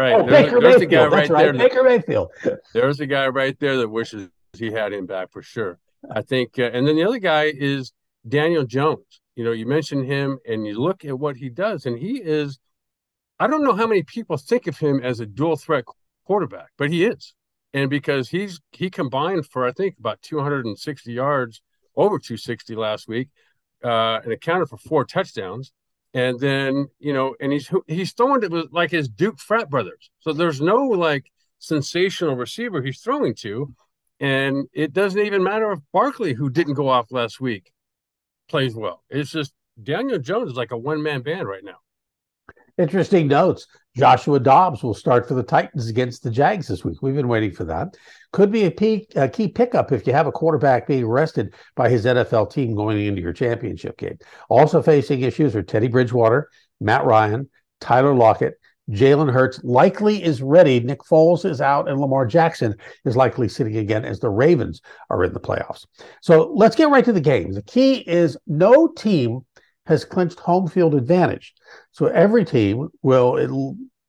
right. 0.04 0.14
Oh, 0.14 0.26
there's, 0.28 0.46
Baker 0.46 0.62
there's 0.62 0.82
a 0.82 0.86
guy 0.86 1.08
right, 1.08 1.30
right, 1.30 1.44
there. 1.44 1.54
Baker 1.54 1.84
Mayfield. 1.84 2.32
There's 2.74 3.00
a 3.00 3.08
guy 3.08 3.28
right 3.28 3.58
there 3.60 3.78
that 3.78 3.90
wishes 3.90 4.30
he 4.54 4.72
had 4.72 4.94
him 4.94 5.06
back 5.06 5.32
for 5.32 5.42
sure. 5.42 5.80
I 6.12 6.22
think. 6.22 6.60
Uh, 6.60 6.64
and 6.74 6.88
then 6.88 6.96
the 6.96 7.04
other 7.04 7.20
guy 7.20 7.52
is 7.56 7.94
Daniel 8.28 8.66
Jones. 8.66 9.22
You 9.36 9.44
know, 9.44 9.52
you 9.52 9.66
mentioned 9.66 10.06
him, 10.06 10.40
and 10.48 10.68
you 10.68 10.80
look 10.80 11.06
at 11.06 11.18
what 11.18 11.38
he 11.38 11.50
does, 11.50 11.86
and 11.86 11.98
he 11.98 12.22
is. 12.22 12.60
I 13.40 13.48
don't 13.48 13.64
know 13.64 13.74
how 13.74 13.88
many 13.88 14.04
people 14.04 14.38
think 14.38 14.68
of 14.68 14.78
him 14.78 15.02
as 15.04 15.20
a 15.20 15.26
dual 15.26 15.56
threat 15.56 15.86
quarterback, 16.26 16.70
but 16.78 16.90
he 16.90 17.06
is. 17.06 17.34
And 17.74 17.90
because 17.90 18.30
he's 18.30 18.62
he 18.72 18.90
combined 18.90 19.48
for 19.48 19.68
I 19.68 19.72
think 19.72 19.96
about 20.00 20.22
260 20.22 21.12
yards, 21.12 21.62
over 21.96 22.20
260 22.20 22.76
last 22.76 23.08
week, 23.08 23.30
uh, 23.84 24.20
and 24.24 24.32
accounted 24.32 24.70
for 24.70 24.78
four 24.78 25.06
touchdowns. 25.06 25.72
And 26.14 26.40
then 26.40 26.88
you 27.00 27.14
know, 27.14 27.36
and 27.40 27.52
he's 27.52 27.70
he's 27.88 28.14
throwing 28.14 28.44
it 28.44 28.52
with 28.52 28.72
like 28.72 28.92
his 28.92 29.08
Duke 29.10 29.40
frat 29.40 29.70
brothers. 29.70 30.12
So 30.20 30.34
there's 30.34 30.62
no 30.62 30.86
like 30.86 31.26
sensational 31.60 32.36
receiver 32.36 32.82
he's 32.82 33.00
throwing 33.00 33.34
to, 33.36 33.74
And 34.20 34.68
it 34.74 34.94
doesn't 34.94 35.20
even 35.20 35.44
matter 35.44 35.72
if 35.72 35.80
Barkley, 35.92 36.34
who 36.34 36.50
didn't 36.50 36.76
go 36.76 36.88
off 36.90 37.12
last 37.12 37.40
week, 37.42 37.72
plays 38.50 38.76
well. 38.76 39.04
It's 39.10 39.32
just 39.32 39.54
Daniel 39.82 40.20
Jones 40.20 40.52
is 40.52 40.58
like 40.58 40.72
a 40.72 40.78
one 40.78 41.02
man 41.02 41.22
band 41.22 41.48
right 41.48 41.64
now. 41.64 41.78
Interesting 42.78 43.28
notes. 43.28 43.68
Joshua 43.96 44.40
Dobbs 44.40 44.82
will 44.82 44.96
start 44.96 45.28
for 45.28 45.36
the 45.36 45.44
Titans 45.44 45.88
against 45.88 46.24
the 46.24 46.32
Jags 46.32 46.68
this 46.68 46.84
week. 46.84 46.98
We've 47.02 47.14
been 47.14 47.28
waiting 47.28 47.52
for 47.52 47.64
that. 47.66 47.96
Could 48.32 48.52
be 48.52 48.66
a, 48.66 48.72
peak, 48.72 49.14
a 49.16 49.30
key 49.30 49.48
pickup 49.48 49.92
if 49.92 50.08
you 50.08 50.14
have 50.14 50.26
a 50.26 50.32
quarterback 50.32 50.88
being 50.88 51.06
rested 51.06 51.54
by 51.76 51.90
his 51.90 52.06
NFL 52.06 52.52
team 52.52 52.76
going 52.76 53.06
into 53.06 53.22
your 53.22 53.34
championship 53.34 53.98
game. 53.98 54.18
Also 54.50 54.82
facing 54.82 55.22
issues 55.22 55.56
are 55.56 55.62
Teddy 55.62 55.88
Bridgewater, 55.88 56.50
Matt 56.82 57.06
Ryan, 57.06 57.50
Tyler 57.80 58.16
Lockett, 58.16 58.56
Jalen 58.90 59.32
Hurts 59.32 59.64
likely 59.64 60.22
is 60.22 60.42
ready. 60.42 60.80
Nick 60.80 61.00
Foles 61.02 61.50
is 61.50 61.62
out, 61.62 61.88
and 61.88 62.00
Lamar 62.00 62.26
Jackson 62.26 62.76
is 63.06 63.16
likely 63.16 63.48
sitting 63.48 63.78
again 63.78 64.04
as 64.04 64.20
the 64.20 64.30
Ravens 64.30 64.82
are 65.10 65.24
in 65.24 65.34
the 65.34 65.40
playoffs. 65.40 65.86
So 66.22 66.52
let's 66.54 66.76
get 66.76 66.90
right 66.90 67.06
to 67.06 67.14
the 67.14 67.22
games. 67.22 67.56
The 67.56 67.62
key 67.62 67.98
is 68.08 68.38
no 68.46 68.88
team 68.88 69.46
has 69.86 70.06
clinched 70.06 70.40
home 70.40 70.68
field 70.68 70.96
advantage. 70.96 71.54
So 71.92 72.08
every 72.08 72.46
team 72.46 72.90
will 73.02 73.38
at 73.38 73.50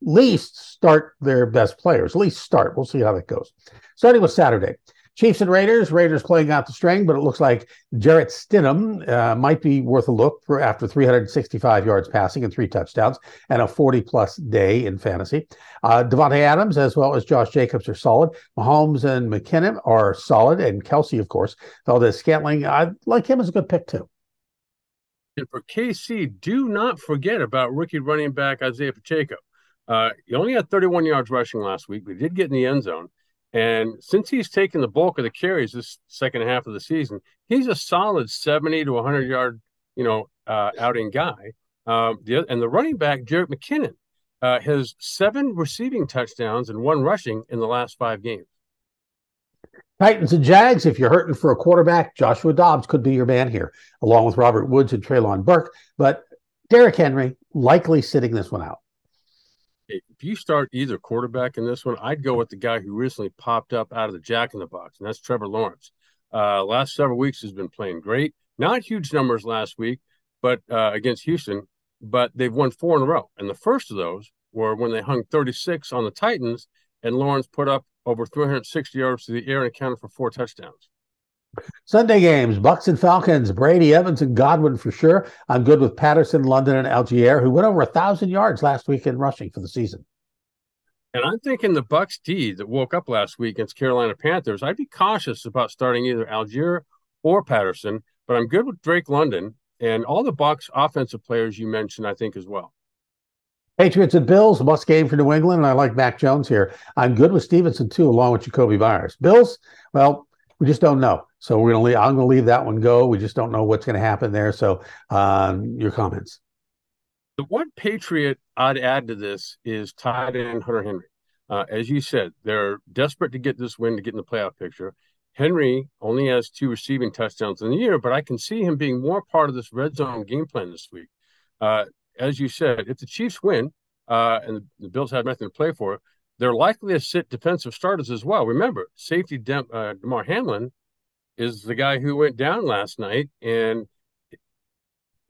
least 0.00 0.56
start 0.72 1.14
their 1.20 1.46
best 1.46 1.78
players, 1.78 2.14
at 2.14 2.20
least 2.20 2.42
start. 2.42 2.76
We'll 2.76 2.86
see 2.86 3.00
how 3.00 3.12
that 3.12 3.26
goes. 3.26 3.52
Starting 3.96 4.22
with 4.22 4.32
Saturday. 4.32 4.74
Chiefs 5.16 5.40
and 5.40 5.50
Raiders. 5.50 5.92
Raiders 5.92 6.24
playing 6.24 6.50
out 6.50 6.66
the 6.66 6.72
string, 6.72 7.06
but 7.06 7.14
it 7.14 7.20
looks 7.20 7.38
like 7.38 7.68
Jarrett 7.98 8.30
Stidham 8.30 9.08
uh, 9.08 9.36
might 9.36 9.62
be 9.62 9.80
worth 9.80 10.08
a 10.08 10.12
look 10.12 10.42
for 10.44 10.60
after 10.60 10.88
365 10.88 11.86
yards 11.86 12.08
passing 12.08 12.42
and 12.42 12.52
three 12.52 12.66
touchdowns 12.66 13.18
and 13.48 13.62
a 13.62 13.68
40 13.68 14.00
plus 14.02 14.36
day 14.36 14.86
in 14.86 14.98
fantasy. 14.98 15.46
Uh, 15.84 16.02
Davante 16.02 16.40
Adams 16.40 16.76
as 16.76 16.96
well 16.96 17.14
as 17.14 17.24
Josh 17.24 17.50
Jacobs 17.50 17.88
are 17.88 17.94
solid. 17.94 18.30
Mahomes 18.58 19.04
and 19.04 19.30
McKinnon 19.30 19.80
are 19.84 20.14
solid, 20.14 20.60
and 20.60 20.84
Kelce, 20.84 21.20
of 21.20 21.28
course. 21.28 21.54
Valdes-Scantling, 21.86 22.66
I 22.66 22.90
like 23.06 23.26
him 23.26 23.40
as 23.40 23.48
a 23.48 23.52
good 23.52 23.68
pick 23.68 23.86
too. 23.86 24.08
And 25.36 25.48
for 25.48 25.62
KC, 25.62 26.40
do 26.40 26.68
not 26.68 27.00
forget 27.00 27.40
about 27.40 27.74
rookie 27.74 27.98
running 27.98 28.32
back 28.32 28.62
Isaiah 28.62 28.92
Pacheco. 28.92 29.36
Uh, 29.88 30.10
he 30.26 30.34
only 30.34 30.52
had 30.52 30.70
31 30.70 31.04
yards 31.04 31.30
rushing 31.30 31.60
last 31.60 31.88
week, 31.88 32.04
but 32.04 32.12
he 32.12 32.18
did 32.18 32.34
get 32.34 32.46
in 32.46 32.52
the 32.52 32.66
end 32.66 32.84
zone. 32.84 33.08
And 33.52 34.02
since 34.02 34.30
he's 34.30 34.48
taken 34.48 34.80
the 34.80 34.88
bulk 34.88 35.18
of 35.18 35.24
the 35.24 35.30
carries 35.30 35.72
this 35.72 35.98
second 36.08 36.42
half 36.42 36.66
of 36.66 36.72
the 36.72 36.80
season, 36.80 37.20
he's 37.48 37.66
a 37.66 37.74
solid 37.74 38.30
70 38.30 38.84
to 38.84 38.92
100 38.92 39.28
yard, 39.28 39.60
you 39.96 40.04
know, 40.04 40.28
uh, 40.46 40.70
outing 40.78 41.10
guy. 41.10 41.52
Um, 41.86 42.18
the, 42.22 42.44
and 42.48 42.62
the 42.62 42.68
running 42.68 42.96
back, 42.96 43.22
Jerick 43.22 43.48
McKinnon, 43.48 43.94
uh, 44.40 44.60
has 44.60 44.94
seven 44.98 45.54
receiving 45.54 46.06
touchdowns 46.06 46.68
and 46.68 46.80
one 46.80 47.02
rushing 47.02 47.42
in 47.48 47.60
the 47.60 47.66
last 47.66 47.98
five 47.98 48.22
games. 48.22 48.46
Titans 50.00 50.32
and 50.32 50.42
Jags, 50.42 50.86
if 50.86 50.98
you're 50.98 51.10
hurting 51.10 51.34
for 51.34 51.52
a 51.52 51.56
quarterback, 51.56 52.16
Joshua 52.16 52.52
Dobbs 52.52 52.86
could 52.86 53.02
be 53.02 53.14
your 53.14 53.26
man 53.26 53.50
here, 53.50 53.72
along 54.02 54.24
with 54.24 54.36
Robert 54.36 54.68
Woods 54.68 54.92
and 54.92 55.04
Treylon 55.04 55.44
Burke. 55.44 55.72
But 55.96 56.24
Derrick 56.68 56.96
Henry 56.96 57.36
likely 57.52 58.02
sitting 58.02 58.32
this 58.32 58.50
one 58.50 58.62
out. 58.62 58.78
If 59.88 60.24
you 60.24 60.34
start 60.34 60.70
either 60.72 60.98
quarterback 60.98 61.58
in 61.58 61.66
this 61.66 61.84
one, 61.84 61.96
I'd 62.00 62.24
go 62.24 62.34
with 62.34 62.48
the 62.48 62.56
guy 62.56 62.80
who 62.80 62.94
recently 62.94 63.30
popped 63.38 63.72
up 63.72 63.92
out 63.92 64.08
of 64.08 64.14
the 64.14 64.20
jack 64.20 64.54
in 64.54 64.60
the 64.60 64.66
box, 64.66 64.98
and 64.98 65.06
that's 65.06 65.20
Trevor 65.20 65.46
Lawrence. 65.46 65.92
Uh, 66.32 66.64
last 66.64 66.94
several 66.94 67.18
weeks 67.18 67.42
has 67.42 67.52
been 67.52 67.68
playing 67.68 68.00
great. 68.00 68.34
Not 68.58 68.82
huge 68.82 69.12
numbers 69.12 69.44
last 69.44 69.78
week, 69.78 70.00
but 70.42 70.60
uh, 70.70 70.90
against 70.92 71.24
Houston, 71.24 71.68
but 72.00 72.32
they've 72.34 72.52
won 72.52 72.70
four 72.70 72.96
in 72.96 73.02
a 73.02 73.06
row. 73.06 73.30
And 73.38 73.48
the 73.48 73.54
first 73.54 73.90
of 73.90 73.96
those 73.96 74.32
were 74.52 74.74
when 74.74 74.90
they 74.90 75.02
hung 75.02 75.24
36 75.30 75.92
on 75.92 76.04
the 76.04 76.10
Titans, 76.10 76.66
and 77.02 77.14
Lawrence 77.14 77.46
put 77.46 77.68
up 77.68 77.84
over 78.06 78.26
360 78.26 78.98
yards 78.98 79.24
to 79.26 79.32
the 79.32 79.46
air 79.48 79.58
and 79.64 79.68
accounted 79.68 79.98
for 79.98 80.08
four 80.08 80.30
touchdowns. 80.30 80.88
Sunday 81.84 82.20
games, 82.20 82.58
Bucks 82.58 82.88
and 82.88 82.98
Falcons, 82.98 83.52
Brady, 83.52 83.94
Evans, 83.94 84.22
and 84.22 84.36
Godwin 84.36 84.76
for 84.76 84.90
sure. 84.90 85.28
I'm 85.48 85.64
good 85.64 85.80
with 85.80 85.96
Patterson, 85.96 86.42
London, 86.42 86.76
and 86.76 86.88
Allgeier, 86.88 87.40
who 87.40 87.50
went 87.50 87.66
over 87.66 87.82
a 87.82 87.86
thousand 87.86 88.30
yards 88.30 88.62
last 88.62 88.88
week 88.88 89.06
in 89.06 89.18
rushing 89.18 89.50
for 89.50 89.60
the 89.60 89.68
season. 89.68 90.04
And 91.12 91.24
I'm 91.24 91.38
thinking 91.38 91.74
the 91.74 91.82
Bucks 91.82 92.18
D 92.18 92.52
that 92.54 92.68
woke 92.68 92.92
up 92.92 93.08
last 93.08 93.38
week 93.38 93.54
against 93.54 93.76
Carolina 93.76 94.16
Panthers. 94.16 94.64
I'd 94.64 94.76
be 94.76 94.86
cautious 94.86 95.44
about 95.44 95.70
starting 95.70 96.06
either 96.06 96.26
Allgeier 96.26 96.80
or 97.22 97.44
Patterson, 97.44 98.02
but 98.26 98.36
I'm 98.36 98.48
good 98.48 98.66
with 98.66 98.82
Drake 98.82 99.08
London 99.08 99.54
and 99.78 100.04
all 100.04 100.24
the 100.24 100.32
Bucks 100.32 100.68
offensive 100.74 101.24
players 101.24 101.56
you 101.56 101.68
mentioned. 101.68 102.06
I 102.06 102.14
think 102.14 102.36
as 102.36 102.48
well. 102.48 102.72
Patriots 103.78 104.14
and 104.14 104.26
Bills, 104.26 104.62
must 104.62 104.86
game 104.86 105.08
for 105.08 105.16
New 105.16 105.32
England, 105.32 105.58
and 105.58 105.66
I 105.66 105.72
like 105.72 105.96
Mac 105.96 106.18
Jones 106.18 106.48
here. 106.48 106.72
I'm 106.96 107.14
good 107.14 107.32
with 107.32 107.42
Stevenson 107.42 107.88
too, 107.88 108.08
along 108.08 108.32
with 108.32 108.44
Jakobi 108.44 108.78
Meyers. 108.78 109.16
Bills, 109.16 109.58
well, 109.92 110.28
we 110.60 110.66
just 110.66 110.80
don't 110.80 111.00
know, 111.00 111.26
so 111.40 111.58
we're 111.58 111.72
gonna 111.72 111.82
leave. 111.82 111.96
I'm 111.96 112.14
gonna 112.14 112.26
leave 112.26 112.46
that 112.46 112.64
one 112.64 112.80
go. 112.80 113.06
We 113.06 113.18
just 113.18 113.34
don't 113.34 113.50
know 113.50 113.64
what's 113.64 113.84
gonna 113.84 113.98
happen 113.98 114.30
there. 114.30 114.52
So, 114.52 114.82
um, 115.10 115.76
your 115.78 115.90
comments. 115.90 116.40
The 117.36 117.44
one 117.44 117.72
Patriot 117.76 118.38
I'd 118.56 118.78
add 118.78 119.08
to 119.08 119.16
this 119.16 119.58
is 119.64 119.92
tight 119.92 120.36
end 120.36 120.62
Hunter 120.62 120.84
Henry. 120.84 121.06
Uh, 121.50 121.64
as 121.68 121.90
you 121.90 122.00
said, 122.00 122.32
they're 122.44 122.78
desperate 122.90 123.32
to 123.32 123.38
get 123.38 123.58
this 123.58 123.76
win 123.76 123.96
to 123.96 124.02
get 124.02 124.14
in 124.14 124.18
the 124.18 124.24
playoff 124.24 124.56
picture. 124.56 124.94
Henry 125.32 125.88
only 126.00 126.28
has 126.28 126.48
two 126.48 126.68
receiving 126.68 127.10
touchdowns 127.10 127.60
in 127.60 127.70
the 127.70 127.76
year, 127.76 127.98
but 127.98 128.12
I 128.12 128.20
can 128.20 128.38
see 128.38 128.62
him 128.62 128.76
being 128.76 129.02
more 129.02 129.20
part 129.20 129.48
of 129.48 129.56
this 129.56 129.72
red 129.72 129.96
zone 129.96 130.24
game 130.24 130.46
plan 130.46 130.70
this 130.70 130.88
week. 130.92 131.08
Uh, 131.60 131.86
as 132.18 132.38
you 132.40 132.48
said, 132.48 132.84
if 132.88 132.98
the 132.98 133.06
Chiefs 133.06 133.42
win 133.42 133.72
uh, 134.08 134.40
and 134.46 134.62
the 134.78 134.88
Bills 134.88 135.10
have 135.10 135.24
nothing 135.24 135.48
to 135.48 135.54
play 135.54 135.72
for, 135.72 136.00
they're 136.38 136.54
likely 136.54 136.94
to 136.94 137.00
sit 137.00 137.28
defensive 137.28 137.74
starters 137.74 138.10
as 138.10 138.24
well. 138.24 138.46
Remember, 138.46 138.88
safety 138.94 139.38
Dem- 139.38 139.68
uh, 139.72 139.94
Damar 139.94 140.24
Hamlin 140.24 140.72
is 141.36 141.62
the 141.62 141.74
guy 141.74 141.98
who 141.98 142.16
went 142.16 142.36
down 142.36 142.66
last 142.66 142.98
night 142.98 143.28
and 143.40 143.86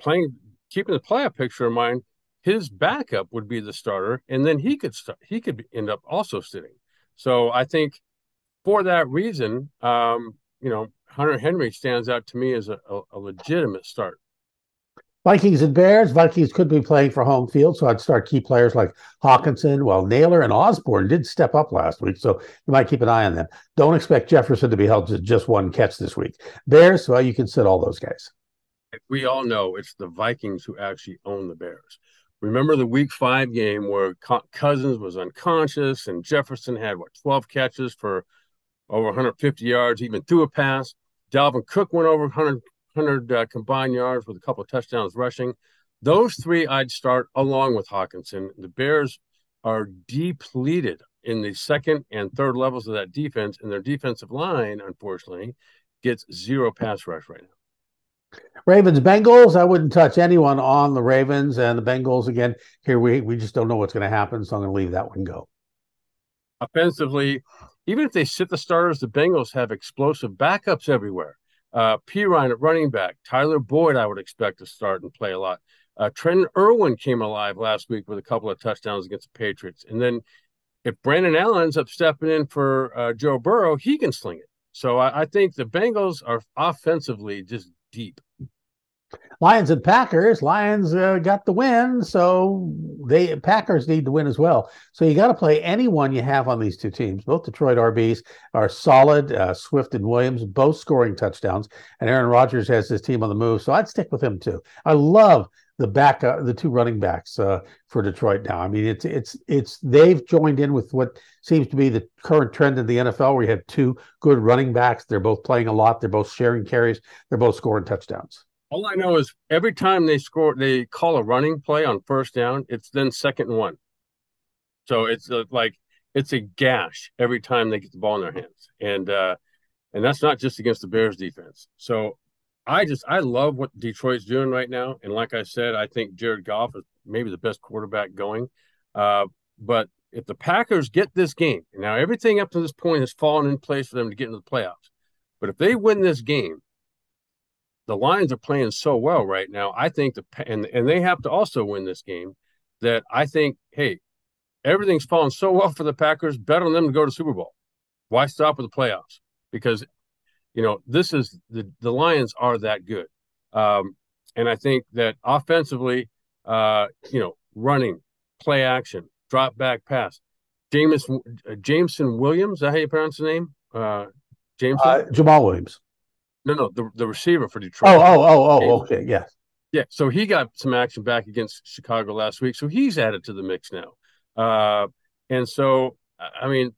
playing, 0.00 0.34
keeping 0.70 0.94
the 0.94 1.00
playoff 1.00 1.34
picture 1.34 1.66
in 1.66 1.72
mind. 1.72 2.02
His 2.42 2.68
backup 2.68 3.28
would 3.30 3.48
be 3.48 3.60
the 3.60 3.72
starter, 3.72 4.22
and 4.28 4.44
then 4.44 4.58
he 4.58 4.76
could 4.76 4.94
start, 4.94 5.18
he 5.26 5.40
could 5.40 5.64
end 5.72 5.88
up 5.88 6.00
also 6.06 6.40
sitting. 6.40 6.74
So 7.16 7.50
I 7.50 7.64
think 7.64 8.00
for 8.64 8.82
that 8.82 9.08
reason, 9.08 9.70
um, 9.80 10.34
you 10.60 10.68
know, 10.68 10.88
Hunter 11.06 11.38
Henry 11.38 11.70
stands 11.70 12.08
out 12.08 12.26
to 12.28 12.36
me 12.36 12.52
as 12.52 12.68
a, 12.68 12.78
a, 12.90 13.00
a 13.12 13.18
legitimate 13.18 13.86
start. 13.86 14.20
Vikings 15.24 15.62
and 15.62 15.74
Bears. 15.74 16.10
Vikings 16.10 16.52
could 16.52 16.68
be 16.68 16.82
playing 16.82 17.10
for 17.10 17.24
home 17.24 17.48
field, 17.48 17.78
so 17.78 17.88
I'd 17.88 18.00
start 18.00 18.28
key 18.28 18.40
players 18.40 18.74
like 18.74 18.94
Hockenson. 19.22 19.82
Well, 19.82 20.04
Nailor 20.04 20.42
and 20.42 20.52
Osborn 20.52 21.08
did 21.08 21.26
step 21.26 21.54
up 21.54 21.72
last 21.72 22.02
week, 22.02 22.18
so 22.18 22.40
you 22.40 22.72
might 22.72 22.88
keep 22.88 23.00
an 23.00 23.08
eye 23.08 23.24
on 23.24 23.34
them. 23.34 23.46
Don't 23.76 23.94
expect 23.94 24.28
Jefferson 24.28 24.70
to 24.70 24.76
be 24.76 24.86
held 24.86 25.06
to 25.06 25.18
just 25.18 25.48
one 25.48 25.72
catch 25.72 25.96
this 25.96 26.14
week. 26.16 26.38
Bears, 26.66 27.08
well, 27.08 27.22
you 27.22 27.32
can 27.32 27.46
sit 27.46 27.66
all 27.66 27.82
those 27.82 27.98
guys. 27.98 28.30
We 29.08 29.24
all 29.24 29.44
know 29.44 29.76
it's 29.76 29.94
the 29.94 30.08
Vikings 30.08 30.64
who 30.64 30.78
actually 30.78 31.18
own 31.24 31.48
the 31.48 31.56
Bears. 31.56 31.98
Remember 32.40 32.76
the 32.76 32.86
Week 32.86 33.10
Five 33.10 33.54
game 33.54 33.88
where 33.88 34.14
Cousins 34.52 34.98
was 34.98 35.16
unconscious 35.16 36.06
and 36.06 36.22
Jefferson 36.22 36.76
had 36.76 36.98
what 36.98 37.14
12 37.22 37.48
catches 37.48 37.94
for 37.94 38.26
over 38.90 39.06
150 39.06 39.64
yards, 39.64 40.02
even 40.02 40.22
threw 40.22 40.42
a 40.42 40.50
pass. 40.50 40.94
Dalvin 41.32 41.66
Cook 41.66 41.94
went 41.94 42.06
over 42.06 42.24
100 42.24 42.60
100 42.94 43.32
uh, 43.32 43.46
combined 43.46 43.94
yards 43.94 44.26
with 44.26 44.36
a 44.36 44.40
couple 44.40 44.62
of 44.62 44.68
touchdowns 44.68 45.14
rushing. 45.14 45.54
Those 46.02 46.34
three 46.34 46.66
I'd 46.66 46.90
start 46.90 47.28
along 47.34 47.76
with 47.76 47.88
Hockenson. 47.88 48.48
The 48.58 48.68
Bears 48.68 49.18
are 49.62 49.88
depleted 50.06 51.00
in 51.22 51.42
the 51.42 51.54
second 51.54 52.04
and 52.10 52.30
third 52.32 52.56
levels 52.56 52.86
of 52.86 52.94
that 52.94 53.12
defense, 53.12 53.58
and 53.62 53.72
their 53.72 53.80
defensive 53.80 54.30
line, 54.30 54.80
unfortunately, 54.86 55.54
gets 56.02 56.26
zero 56.32 56.70
pass 56.70 57.06
rush 57.06 57.28
right 57.28 57.40
now. 57.40 58.40
Ravens 58.66 59.00
Bengals. 59.00 59.56
I 59.56 59.64
wouldn't 59.64 59.92
touch 59.92 60.18
anyone 60.18 60.58
on 60.58 60.94
the 60.94 61.02
Ravens 61.02 61.58
and 61.58 61.78
the 61.78 61.82
Bengals 61.82 62.28
again. 62.28 62.54
Here 62.82 62.98
we 62.98 63.20
we 63.20 63.36
just 63.36 63.54
don't 63.54 63.68
know 63.68 63.76
what's 63.76 63.92
going 63.92 64.02
to 64.02 64.08
happen, 64.08 64.44
so 64.44 64.56
I'm 64.56 64.62
going 64.62 64.74
to 64.74 64.76
leave 64.76 64.92
that 64.92 65.08
one 65.08 65.24
go. 65.24 65.48
Offensively, 66.60 67.42
even 67.86 68.04
if 68.04 68.12
they 68.12 68.24
sit 68.24 68.48
the 68.48 68.58
starters, 68.58 69.00
the 69.00 69.08
Bengals 69.08 69.54
have 69.54 69.70
explosive 69.70 70.32
backups 70.32 70.88
everywhere. 70.88 71.36
Uh, 71.74 71.98
Perine 72.06 72.52
at 72.52 72.60
running 72.60 72.88
back. 72.88 73.16
Tyler 73.26 73.58
Boyd, 73.58 73.96
I 73.96 74.06
would 74.06 74.18
expect 74.18 74.60
to 74.60 74.66
start 74.66 75.02
and 75.02 75.12
play 75.12 75.32
a 75.32 75.38
lot. 75.38 75.58
Uh, 75.96 76.10
Trenton 76.14 76.46
Irwin 76.56 76.96
came 76.96 77.20
alive 77.20 77.56
last 77.56 77.90
week 77.90 78.08
with 78.08 78.18
a 78.18 78.22
couple 78.22 78.48
of 78.48 78.60
touchdowns 78.60 79.06
against 79.06 79.28
the 79.32 79.38
Patriots. 79.38 79.84
And 79.88 80.00
then 80.00 80.20
if 80.84 80.94
Brandon 81.02 81.34
Allen 81.36 81.64
ends 81.64 81.76
up 81.76 81.88
stepping 81.88 82.30
in 82.30 82.46
for 82.46 82.96
uh, 82.96 83.12
Joe 83.12 83.38
Burrow, 83.38 83.76
he 83.76 83.98
can 83.98 84.12
sling 84.12 84.38
it. 84.38 84.48
So 84.72 84.98
I, 84.98 85.22
I 85.22 85.24
think 85.26 85.54
the 85.54 85.64
Bengals 85.64 86.22
are 86.24 86.40
offensively 86.56 87.42
just 87.42 87.70
deep. 87.92 88.20
Lions 89.40 89.70
and 89.70 89.82
Packers. 89.82 90.42
Lions 90.42 90.94
uh, 90.94 91.18
got 91.18 91.44
the 91.44 91.52
win, 91.52 92.02
so 92.02 92.72
they 93.06 93.36
Packers 93.36 93.88
need 93.88 94.04
to 94.04 94.12
win 94.12 94.26
as 94.26 94.38
well. 94.38 94.70
So 94.92 95.04
you 95.04 95.14
got 95.14 95.28
to 95.28 95.34
play 95.34 95.62
anyone 95.62 96.12
you 96.12 96.22
have 96.22 96.48
on 96.48 96.58
these 96.60 96.76
two 96.76 96.90
teams. 96.90 97.24
Both 97.24 97.44
Detroit 97.44 97.78
RBs 97.78 98.20
are 98.54 98.68
solid. 98.68 99.32
Uh, 99.32 99.54
Swift 99.54 99.94
and 99.94 100.06
Williams 100.06 100.44
both 100.44 100.76
scoring 100.76 101.16
touchdowns, 101.16 101.68
and 102.00 102.08
Aaron 102.08 102.26
Rodgers 102.26 102.68
has 102.68 102.88
his 102.88 103.00
team 103.00 103.22
on 103.22 103.28
the 103.28 103.34
move. 103.34 103.62
So 103.62 103.72
I'd 103.72 103.88
stick 103.88 104.08
with 104.10 104.22
him 104.22 104.38
too. 104.38 104.62
I 104.84 104.92
love 104.92 105.48
the 105.78 105.88
back, 105.88 106.22
uh, 106.22 106.40
the 106.42 106.54
two 106.54 106.70
running 106.70 107.00
backs 107.00 107.38
uh, 107.38 107.60
for 107.88 108.00
Detroit 108.00 108.46
now. 108.48 108.60
I 108.60 108.68
mean, 108.68 108.86
it's 108.86 109.04
it's 109.04 109.36
it's 109.48 109.78
they've 109.78 110.24
joined 110.26 110.60
in 110.60 110.72
with 110.72 110.92
what 110.92 111.18
seems 111.42 111.66
to 111.68 111.76
be 111.76 111.88
the 111.88 112.06
current 112.22 112.52
trend 112.52 112.78
in 112.78 112.86
the 112.86 112.98
NFL, 112.98 113.34
where 113.34 113.44
you 113.44 113.50
have 113.50 113.66
two 113.66 113.96
good 114.20 114.38
running 114.38 114.72
backs. 114.72 115.04
They're 115.04 115.20
both 115.20 115.42
playing 115.42 115.66
a 115.66 115.72
lot. 115.72 116.00
They're 116.00 116.08
both 116.08 116.32
sharing 116.32 116.64
carries. 116.64 117.00
They're 117.28 117.38
both 117.38 117.56
scoring 117.56 117.84
touchdowns. 117.84 118.44
All 118.74 118.86
I 118.86 118.96
know 118.96 119.14
is 119.18 119.32
every 119.50 119.72
time 119.72 120.04
they 120.04 120.18
score, 120.18 120.56
they 120.56 120.84
call 120.84 121.16
a 121.16 121.22
running 121.22 121.60
play 121.60 121.84
on 121.84 122.00
first 122.08 122.34
down. 122.34 122.64
It's 122.68 122.90
then 122.90 123.12
second 123.12 123.48
and 123.48 123.56
one. 123.56 123.76
So 124.88 125.04
it's 125.04 125.30
uh, 125.30 125.44
like 125.52 125.74
it's 126.12 126.32
a 126.32 126.40
gash 126.40 127.12
every 127.16 127.40
time 127.40 127.70
they 127.70 127.78
get 127.78 127.92
the 127.92 127.98
ball 127.98 128.16
in 128.16 128.22
their 128.22 128.32
hands, 128.32 128.68
and 128.80 129.08
uh, 129.08 129.36
and 129.92 130.02
that's 130.02 130.24
not 130.24 130.40
just 130.40 130.58
against 130.58 130.80
the 130.80 130.88
Bears 130.88 131.16
defense. 131.16 131.68
So 131.76 132.18
I 132.66 132.84
just 132.84 133.04
I 133.06 133.20
love 133.20 133.54
what 133.54 133.70
Detroit's 133.78 134.24
doing 134.24 134.48
right 134.50 134.68
now, 134.68 134.96
and 135.04 135.12
like 135.12 135.34
I 135.34 135.44
said, 135.44 135.76
I 135.76 135.86
think 135.86 136.16
Jared 136.16 136.44
Goff 136.44 136.74
is 136.74 136.82
maybe 137.06 137.30
the 137.30 137.38
best 137.38 137.60
quarterback 137.60 138.12
going. 138.12 138.48
Uh, 138.92 139.26
but 139.56 139.88
if 140.10 140.26
the 140.26 140.34
Packers 140.34 140.88
get 140.88 141.14
this 141.14 141.32
game, 141.32 141.62
now 141.74 141.94
everything 141.94 142.40
up 142.40 142.50
to 142.50 142.60
this 142.60 142.72
point 142.72 143.02
has 143.02 143.12
fallen 143.12 143.48
in 143.48 143.58
place 143.58 143.86
for 143.86 143.94
them 143.94 144.10
to 144.10 144.16
get 144.16 144.26
into 144.26 144.38
the 144.38 144.50
playoffs. 144.50 144.90
But 145.40 145.48
if 145.48 145.58
they 145.58 145.76
win 145.76 146.00
this 146.00 146.22
game, 146.22 146.58
the 147.86 147.96
Lions 147.96 148.32
are 148.32 148.38
playing 148.38 148.70
so 148.70 148.96
well 148.96 149.26
right 149.26 149.50
now. 149.50 149.74
I 149.76 149.88
think 149.88 150.14
the 150.14 150.24
and 150.46 150.66
and 150.66 150.88
they 150.88 151.00
have 151.00 151.22
to 151.22 151.30
also 151.30 151.64
win 151.64 151.84
this 151.84 152.02
game. 152.02 152.34
That 152.80 153.02
I 153.10 153.26
think, 153.26 153.56
hey, 153.72 154.00
everything's 154.64 155.04
falling 155.04 155.30
so 155.30 155.52
well 155.52 155.70
for 155.70 155.84
the 155.84 155.94
Packers. 155.94 156.36
Bet 156.36 156.62
on 156.62 156.72
them 156.72 156.86
to 156.86 156.92
go 156.92 157.04
to 157.04 157.10
Super 157.10 157.32
Bowl. 157.32 157.54
Why 158.08 158.26
stop 158.26 158.58
with 158.58 158.70
the 158.70 158.76
playoffs? 158.76 159.20
Because 159.52 159.84
you 160.54 160.62
know, 160.62 160.78
this 160.86 161.12
is 161.12 161.38
the 161.50 161.70
the 161.80 161.92
Lions 161.92 162.34
are 162.38 162.58
that 162.58 162.84
good, 162.84 163.06
um, 163.52 163.96
and 164.36 164.48
I 164.48 164.56
think 164.56 164.84
that 164.92 165.16
offensively, 165.24 166.08
uh, 166.44 166.86
you 167.10 167.20
know, 167.20 167.36
running, 167.54 168.00
play 168.40 168.64
action, 168.64 169.08
drop 169.30 169.56
back 169.56 169.84
pass, 169.84 170.20
James 170.72 171.08
uh, 171.08 171.54
Jameson 171.60 172.18
Williams. 172.18 172.58
Is 172.58 172.60
that 172.60 172.70
how 172.70 172.76
you 172.76 172.88
pronounce 172.88 173.18
the 173.18 173.24
name? 173.24 173.54
Uh, 173.72 174.06
Jameson 174.58 174.88
uh, 174.88 175.02
Jamaal 175.12 175.44
Williams. 175.44 175.80
No, 176.44 176.54
no, 176.54 176.70
the 176.72 176.90
the 176.94 177.06
receiver 177.06 177.48
for 177.48 177.60
Detroit. 177.60 177.94
Oh, 177.94 178.00
oh, 178.00 178.22
oh, 178.22 178.48
oh. 178.62 178.82
Okay, 178.82 179.04
yes. 179.06 179.30
Yeah, 179.72 179.84
so 179.88 180.08
he 180.08 180.26
got 180.26 180.50
some 180.54 180.72
action 180.72 181.02
back 181.02 181.26
against 181.26 181.62
Chicago 181.64 182.14
last 182.14 182.40
week, 182.40 182.54
so 182.54 182.68
he's 182.68 182.96
added 182.96 183.24
to 183.24 183.32
the 183.32 183.42
mix 183.42 183.70
now. 183.72 183.94
Uh, 184.36 184.86
and 185.30 185.48
so, 185.48 185.96
I 186.18 186.46
mean, 186.46 186.72